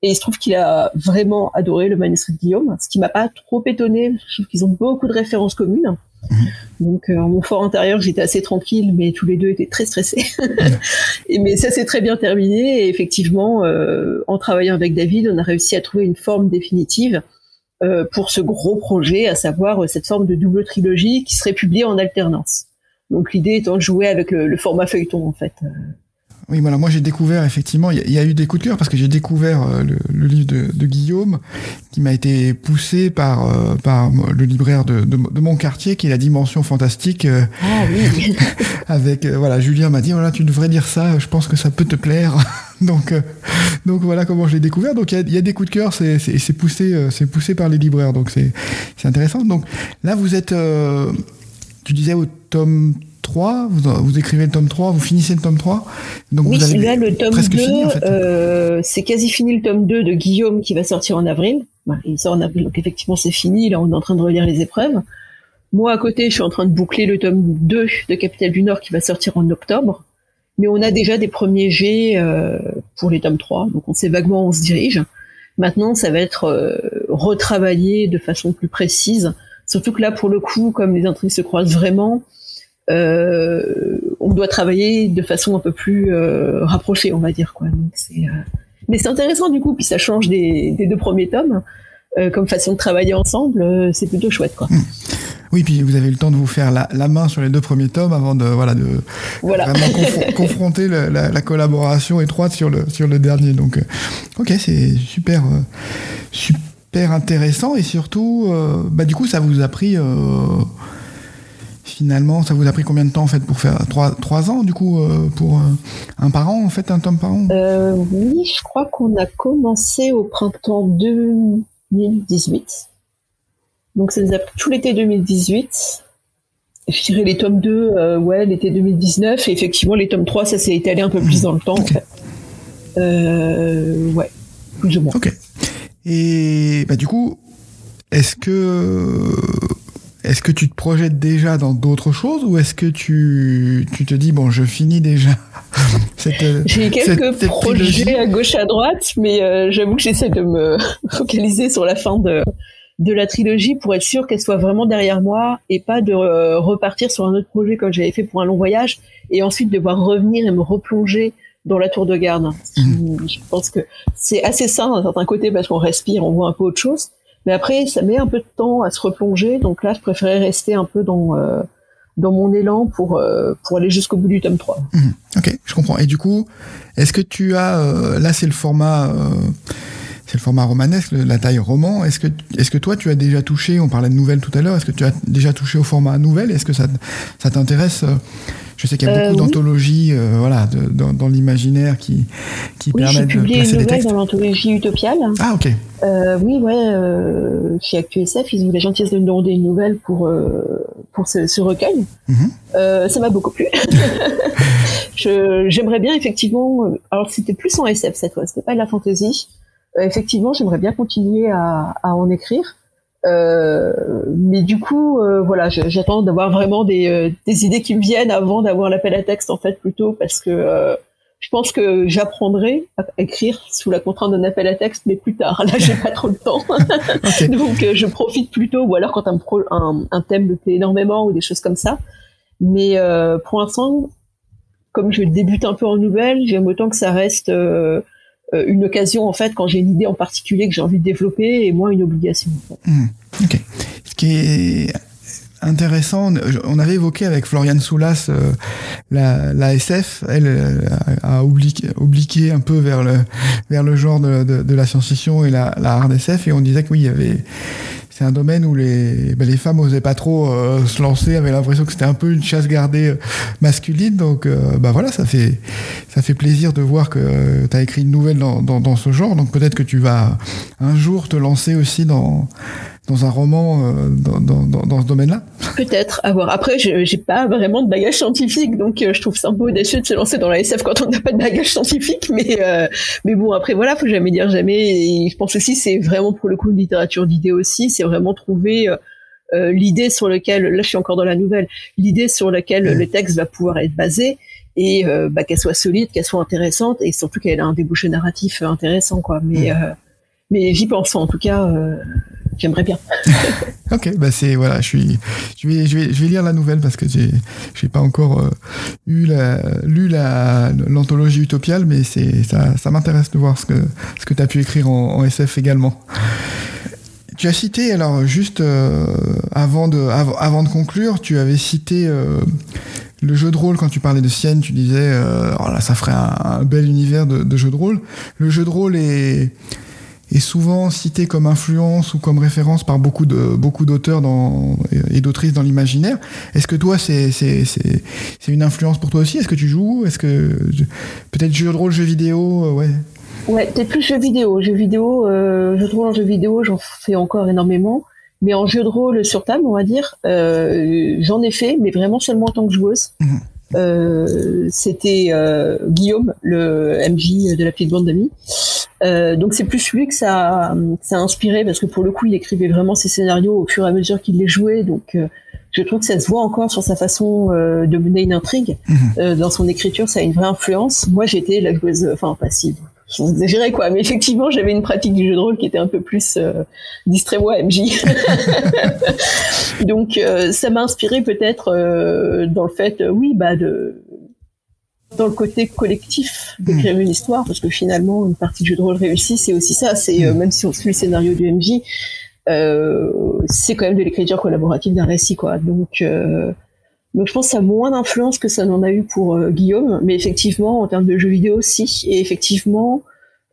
[0.03, 3.09] et il se trouve qu'il a vraiment adoré le manuscrit de Guillaume, ce qui m'a
[3.09, 4.13] pas trop étonné.
[4.27, 5.97] Je trouve qu'ils ont beaucoup de références communes.
[6.79, 10.25] Donc, en mon fort intérieur, j'étais assez tranquille, mais tous les deux étaient très stressés.
[11.29, 12.83] et, mais ça s'est très bien terminé.
[12.83, 17.21] Et effectivement, euh, en travaillant avec David, on a réussi à trouver une forme définitive
[17.83, 21.53] euh, pour ce gros projet, à savoir euh, cette forme de double trilogie qui serait
[21.53, 22.65] publiée en alternance.
[23.09, 25.53] Donc, l'idée étant de jouer avec le, le format feuilleton, en fait.
[26.49, 28.89] Oui, voilà, moi j'ai découvert effectivement, il y, a eu des coups de cœur parce
[28.89, 29.83] que j'ai découvert euh,
[30.13, 31.39] le, livre de, Guillaume
[31.91, 35.03] qui m'a été poussé par euh, par le libraire de,
[35.41, 37.25] mon quartier qui est la dimension fantastique.
[37.25, 38.33] Euh, ah oui.
[38.87, 41.83] avec voilà, Julien m'a dit voilà, tu devrais lire ça, je pense que ça peut
[41.83, 42.37] te plaire.
[42.81, 43.13] donc
[43.85, 44.95] donc voilà comment je l'ai découvert.
[44.95, 47.77] Donc il y a, des coups de cœur, c'est c'est poussé c'est poussé par les
[47.77, 48.53] libraires, donc c'est
[48.95, 49.43] c'est intéressant.
[49.43, 49.65] Donc
[50.01, 50.55] là vous êtes
[51.83, 52.93] tu disais au tome
[53.27, 55.85] 3, vous, écrivez le tome 3, vous finissez le tome 3.
[56.31, 57.59] Donc oui, vous là, le tome 2,
[58.03, 61.65] euh, c'est quasi fini le tome 2 de Guillaume qui va sortir en avril.
[62.05, 64.45] il sort en avril, donc effectivement c'est fini, là on est en train de relire
[64.45, 65.01] les épreuves.
[65.73, 68.63] Moi à côté, je suis en train de boucler le tome 2 de Capitale du
[68.63, 70.05] Nord qui va sortir en octobre.
[70.57, 72.57] Mais on a déjà des premiers jets euh,
[72.97, 75.03] pour les tomes 3, donc on sait vaguement où on se dirige.
[75.57, 76.77] Maintenant, ça va être euh,
[77.09, 79.33] retravaillé de façon plus précise.
[79.67, 82.23] Surtout que là, pour le coup, comme les intrigues se croisent vraiment,
[82.89, 87.67] on doit travailler de façon un peu plus euh, rapprochée, on va dire quoi.
[87.93, 91.61] c'est, euh, mais c'est intéressant du coup, puis ça change des, deux premiers tomes.
[92.33, 94.67] comme façon de travailler ensemble, c'est plutôt chouette, quoi.
[94.69, 94.81] Hmm.
[95.53, 97.61] Oui, puis vous avez eu le temps de vous faire la, main sur les deux
[97.61, 98.85] premiers tomes avant de voilà de
[99.41, 99.73] vraiment
[100.35, 103.53] confronter la, collaboration étroite sur le sur le dernier.
[103.53, 103.79] Donc,
[104.39, 105.43] ok, c'est super
[106.31, 108.53] super intéressant et surtout,
[108.91, 109.95] bah du coup, ça vous a pris
[111.87, 114.63] finalement, ça vous a pris combien de temps en fait pour faire trois, trois ans
[114.63, 115.61] du coup euh, pour euh,
[116.17, 117.47] un par an en fait, un tome par an?
[117.49, 122.89] Euh, Oui, je crois qu'on a commencé au printemps 2018.
[123.95, 126.03] Donc ça nous a pris tout l'été 2018.
[126.89, 129.47] Je dirais les tomes 2, ouais, l'été 2019.
[129.47, 131.79] Et effectivement, les tomes 3, ça s'est étalé un peu plus dans le temps.
[131.79, 132.05] En fait.
[132.95, 134.31] ouais,
[134.79, 135.13] plus ou moins.
[135.15, 135.33] Ok.
[136.05, 137.37] Et bah, du coup,
[138.11, 139.19] est-ce que
[140.27, 144.13] est-ce que tu te projettes déjà dans d'autres choses ou est-ce que tu, tu te
[144.13, 145.29] dis, bon, je finis déjà
[146.17, 150.77] cette J'ai quelques projets à gauche à droite, mais euh, j'avoue que j'essaie de me
[151.09, 152.43] focaliser sur la fin de,
[152.99, 156.59] de la trilogie pour être sûr qu'elle soit vraiment derrière moi et pas de euh,
[156.59, 158.99] repartir sur un autre projet comme j'avais fait pour un long voyage
[159.31, 162.51] et ensuite devoir revenir et me replonger dans la tour de garde.
[162.77, 163.27] Mmh.
[163.27, 163.79] Je pense que
[164.15, 167.09] c'est assez sain d'un certain côté parce qu'on respire, on voit un peu autre chose.
[167.47, 169.57] Mais après, ça met un peu de temps à se replonger.
[169.57, 171.61] Donc là, je préférais rester un peu dans, euh,
[172.17, 174.83] dans mon élan pour, euh, pour aller jusqu'au bout du tome 3.
[174.91, 174.99] Mmh.
[175.37, 175.97] ok, je comprends.
[175.97, 176.45] Et du coup,
[176.97, 177.79] est-ce que tu as...
[177.79, 179.13] Euh, là, c'est le format...
[180.27, 182.05] c'est le format romanesque, la taille roman.
[182.05, 184.61] Est-ce que, est-ce que toi, tu as déjà touché, on parlait de nouvelles tout à
[184.61, 186.51] l'heure, est-ce que tu as déjà touché au format nouvelle?
[186.51, 186.87] Est-ce que ça,
[187.39, 188.03] ça t'intéresse
[188.77, 192.25] je sais qu'il y a beaucoup d'anthologies voilà, dans, dans l'imaginaire qui,
[192.77, 194.07] qui oui, permettent de placer des textes.
[194.07, 195.17] dans l'anthologie Utopiale.
[195.39, 195.67] Ah, ok.
[196.03, 199.63] Euh, oui, ouais, euh, chez ActuSF, ils ont eu la gentillesse de me demander une
[199.63, 202.05] nouvelle pour, euh, pour ce, recueil.
[202.27, 202.51] Mhm.
[203.09, 203.65] ça m'a beaucoup plu.
[205.15, 206.91] j'aimerais bien effectivement.
[207.09, 209.47] Alors c'était plus en SF cette fois, c'était pas de la fantasy.
[209.97, 212.75] Effectivement, j'aimerais bien continuer à, à en écrire.
[213.25, 213.93] Euh,
[214.35, 218.31] mais du coup, euh, voilà, j'attends d'avoir vraiment des, euh, des, idées qui me viennent
[218.31, 220.95] avant d'avoir l'appel à texte en fait plutôt parce que
[221.39, 225.35] je pense que j'apprendrai à écrire sous la contrainte d'un appel à texte, mais plus
[225.35, 225.63] tard.
[225.65, 226.59] Là, j'ai pas trop de temps,
[227.49, 229.39] donc je profite plutôt, ou alors quand un,
[229.71, 231.97] un, un, thème me plaît énormément ou des choses comme ça.
[232.59, 232.97] Mais
[233.45, 234.09] pour l'instant,
[234.97, 238.01] comme je débute un peu en nouvelle, j'aime autant que ça reste euh,
[238.53, 241.65] une occasion en fait quand j'ai une idée en particulier que j'ai envie de développer
[241.65, 242.51] et moins une obligation.
[242.85, 243.07] Hmm.
[243.43, 243.59] Ok.
[244.05, 244.93] Ce qui est
[245.61, 246.33] intéressant,
[246.63, 248.51] on avait évoqué avec Floriane Soulas euh,
[249.11, 250.79] la, la, SF, elle euh,
[251.23, 253.19] a obliqué, un peu vers le
[253.69, 256.61] vers le genre de, de, de la science-fiction et la, la hard SF et on
[256.61, 257.43] disait que oui il y avait
[258.17, 261.85] c'est un domaine où les, ben femmes osaient pas trop euh, se lancer, avaient l'impression
[261.85, 263.19] que c'était un peu une chasse gardée euh,
[263.61, 264.15] masculine.
[264.15, 265.59] Donc, euh, bah voilà, ça fait,
[266.09, 269.35] ça fait plaisir de voir que tu as écrit une nouvelle dans ce genre.
[269.35, 270.39] Donc peut-être que tu vas
[270.79, 272.49] un jour te lancer aussi dans,
[273.07, 275.41] dans un roman euh, dans, dans, dans, ce domaine-là
[275.77, 276.49] Peut-être, à voir.
[276.49, 279.63] Après, je j'ai pas vraiment de bagage scientifique, donc euh, je trouve ça un peu
[279.63, 282.29] audacieux de se lancer dans la SF quand on n'a pas de bagage scientifique.
[282.29, 282.87] Mais euh,
[283.23, 284.75] mais bon, après voilà, faut jamais dire jamais.
[284.77, 287.89] Et je pense aussi, c'est vraiment pour le coup une littérature d'idées aussi.
[287.89, 288.87] C'est vraiment trouver
[289.53, 293.37] l'idée sur laquelle, là, je suis encore dans la nouvelle, l'idée sur laquelle le texte
[293.37, 294.37] va pouvoir être basé
[294.75, 298.61] et bah, qu'elle soit solide, qu'elle soit intéressante et surtout qu'elle ait un débouché narratif
[298.61, 299.39] intéressant, quoi.
[299.41, 299.71] Mais
[300.49, 301.67] mais j'y pense en tout cas
[302.57, 302.97] j'aimerais bien.
[303.91, 305.19] ok, bah c'est voilà, je suis,
[305.57, 307.29] je vais, je vais, je vais lire la nouvelle parce que j'ai,
[307.73, 308.49] j'ai pas encore euh,
[309.05, 313.75] eu la, lu la l'anthologie utopiale, mais c'est ça, ça m'intéresse de voir ce que
[314.19, 315.99] ce que t'as pu écrire en, SF également.
[317.37, 319.05] Tu as cité alors juste euh,
[319.51, 322.39] avant de avant, de conclure, tu avais cité euh,
[323.21, 325.11] le jeu de rôle quand tu parlais de Sienne, tu disais
[325.59, 328.01] oh là ça ferait un, bel univers de, de jeu de rôle.
[328.37, 329.51] Le jeu de rôle est
[330.31, 334.21] est souvent cité comme influence ou comme référence par beaucoup de beaucoup d'auteurs
[335.11, 336.17] et d'autrices dans l'imaginaire.
[336.53, 339.37] Est-ce que toi c'est c'est une influence pour toi aussi?
[339.37, 340.05] Est-ce que tu joues?
[340.05, 340.49] Est-ce que
[341.31, 342.89] peut-être jeu de rôle, jeu vidéo, euh, ouais.
[343.47, 344.61] Ouais, peut-être plus jeu vidéo.
[344.61, 348.03] Jeu vidéo, euh, de rôle en jeu vidéo, j'en fais encore énormément.
[348.41, 351.91] Mais en jeu de rôle sur table, on va dire, euh, j'en ai fait, mais
[351.91, 353.11] vraiment seulement en tant que joueuse.
[353.19, 353.39] Mhm.
[353.75, 355.31] Euh, c'était
[355.87, 358.31] Guillaume, le MJ de la petite bande d'amis.
[359.03, 362.25] Euh, donc c'est plus lui que ça, ça a inspiré parce que pour le coup
[362.25, 364.83] il écrivait vraiment ses scénarios au fur et à mesure qu'il les jouait.
[364.83, 365.27] Donc euh,
[365.71, 368.77] je trouve que ça se voit encore sur sa façon euh, de mener une intrigue.
[368.87, 369.35] Mhm.
[369.35, 371.07] dans son écriture, ça a une vraie influence.
[371.07, 372.75] Moi j'étais la joueuse, enfin passive,
[373.07, 375.87] sans exagérer quoi, mais effectivement j'avais une pratique du jeu de rôle qui était un
[375.87, 376.63] peu plus euh,
[377.05, 378.03] distrait-moi MJ.
[379.81, 380.19] Donc
[380.51, 381.71] ça m'a inspiré peut-être
[382.47, 384.01] dans le fait, oui bah de
[385.15, 387.01] dans le côté collectif d'écrire hmm.
[387.01, 389.95] une histoire, parce que finalement, une partie de jeu de rôle réussie, c'est aussi ça.
[389.95, 390.37] C'est euh, hmm.
[390.37, 391.81] même si on suit le scénario du MJ,
[392.49, 393.11] euh,
[393.47, 395.57] c'est quand même de l'écriture collaborative d'un récit, quoi.
[395.57, 396.51] Donc, euh,
[397.13, 399.99] donc je pense que ça a moins d'influence que ça n'en a eu pour Guillaume,
[400.03, 403.01] mais effectivement, en termes de jeux vidéo aussi, et effectivement,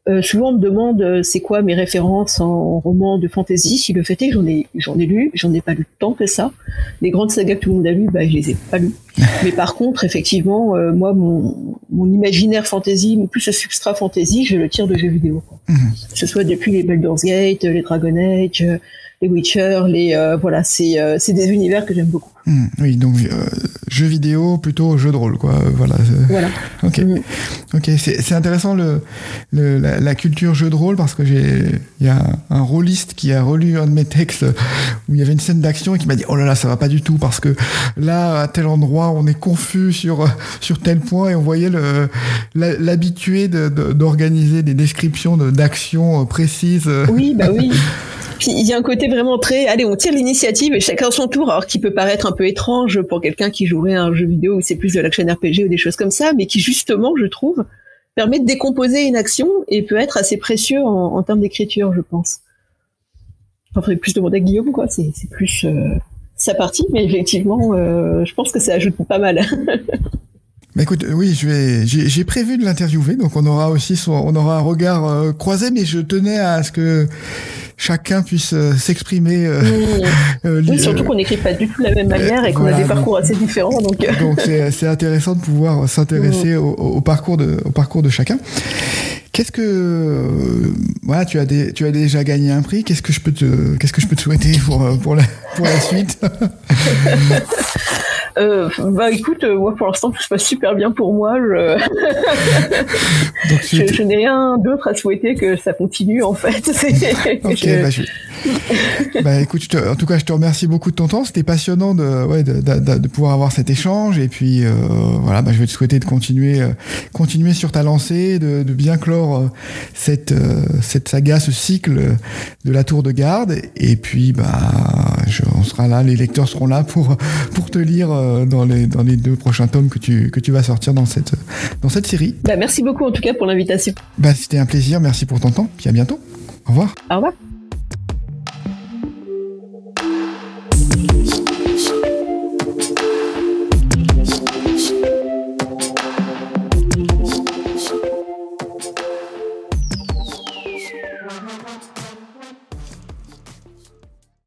[0.07, 3.79] euh, souvent on me demande euh, c'est quoi mes références en, roman de fantasy.
[3.79, 6.13] Si le fait est que j'en ai j'en ai lu, j'en ai pas lu tant
[6.13, 6.53] que ça.
[7.01, 8.93] Les grandes sagas que tout le monde a lues, bah je les ai pas lues.
[9.45, 14.59] Mais par contre, effectivement, euh, moi mon, mon imaginaire fantasy, plus ce substrat fantasy, je
[14.59, 15.43] le tire de jeux vidéo.
[15.69, 15.77] Mhm.
[16.13, 18.63] Que ce soit depuis les Baldur's Gate, les Dragon Age,
[19.25, 22.35] les Witcher, les voilà, c'est c'est des univers que j'aime beaucoup.
[22.47, 23.47] Hmm, oui, donc euh,
[23.89, 25.55] jeu vidéo plutôt jeu de rôle, quoi.
[25.75, 25.97] Voilà.
[26.29, 26.49] Voilà.
[26.83, 26.99] Ok.
[26.99, 27.17] Hmm.
[27.73, 27.91] Ok.
[27.97, 29.01] C'est intéressant le,
[29.51, 31.65] le la, la, culture jeu de rôle parce que j'ai
[32.01, 34.45] il y a un, un rôliste qui a relu un de mes textes
[35.09, 36.69] où il y avait une scène d'action et qui m'a dit oh là là ça
[36.69, 37.57] va pas du tout parce que
[37.97, 40.29] là à tel endroit on est confus sur
[40.61, 42.11] sur tel point et on voyait le
[42.55, 46.91] l'habitué d'organiser de, des descriptions d'actions précises.
[47.09, 47.73] Oui bah oui.
[48.47, 51.51] il y a un côté vraiment très, allez, on tire l'initiative et chacun son tour,
[51.51, 54.57] alors qui peut paraître un peu étrange pour quelqu'un qui jouerait à un jeu vidéo
[54.57, 57.27] où c'est plus de l'action RPG ou des choses comme ça, mais qui justement, je
[57.27, 57.65] trouve,
[58.15, 62.41] permet de décomposer une action et peut être assez précieux en, termes d'écriture, je pense.
[63.75, 64.87] Enfin, plus demander à Guillaume, quoi.
[64.89, 65.97] C'est, plus euh,
[66.37, 69.41] sa partie, mais effectivement, euh, je pense que ça ajoute pas mal.
[70.77, 74.35] Bah écoute, oui, je vais, j'ai prévu de l'interviewer, donc on aura aussi son, on
[74.35, 77.07] aura un regard euh, croisé, mais je tenais à ce que
[77.77, 79.49] chacun puisse s'exprimer.
[79.49, 80.49] Mmh.
[80.69, 82.85] oui, surtout qu'on n'écrit pas du tout de la même manière et qu'on a des
[82.85, 83.81] parcours assez différents.
[83.81, 86.59] Donc, donc c'est intéressant de pouvoir s'intéresser mmh.
[86.59, 88.39] au, au, parcours de, au parcours de chacun.
[89.35, 90.31] Qu'est-ce que
[91.03, 92.85] voilà, tu as des, tu as déjà gagné un prix.
[92.85, 95.25] Qu'est-ce que je peux te qu'est-ce que je peux te souhaiter pour pour la
[95.57, 96.21] pour la suite?
[98.37, 101.37] Euh, bah écoute, euh, moi pour l'instant tout se passe super bien pour moi.
[101.39, 101.79] Je,
[103.95, 106.69] je, n'ai rien d'autre à souhaiter que ça continue en fait.
[107.45, 108.03] ok, bah, je...
[109.23, 111.25] bah, écoute, en tout cas je te remercie beaucoup de ton temps.
[111.25, 114.73] C'était passionnant de, ouais, de, de, de, pouvoir avoir cet échange et puis euh,
[115.21, 116.71] voilà, bah, je vais te souhaiter de continuer, euh,
[117.13, 119.49] continuer sur ta lancée, de, bien clore euh,
[119.95, 120.35] cette,
[120.83, 122.17] cette saga, ce cycle
[122.65, 124.47] de la tour de garde et puis bah
[125.27, 127.17] je, on sera là, les lecteurs seront là pour
[127.55, 130.53] pour te lire euh, dans, les, dans les deux prochains tomes que tu, que tu
[130.53, 131.33] vas sortir dans cette,
[131.83, 132.35] dans cette série.
[132.45, 133.95] Bah, merci beaucoup en tout cas pour l'invitation.
[134.19, 136.21] Bah, C'était un plaisir, merci pour ton temps, puis à bientôt.
[136.67, 136.95] Au revoir.
[137.11, 137.33] Au revoir.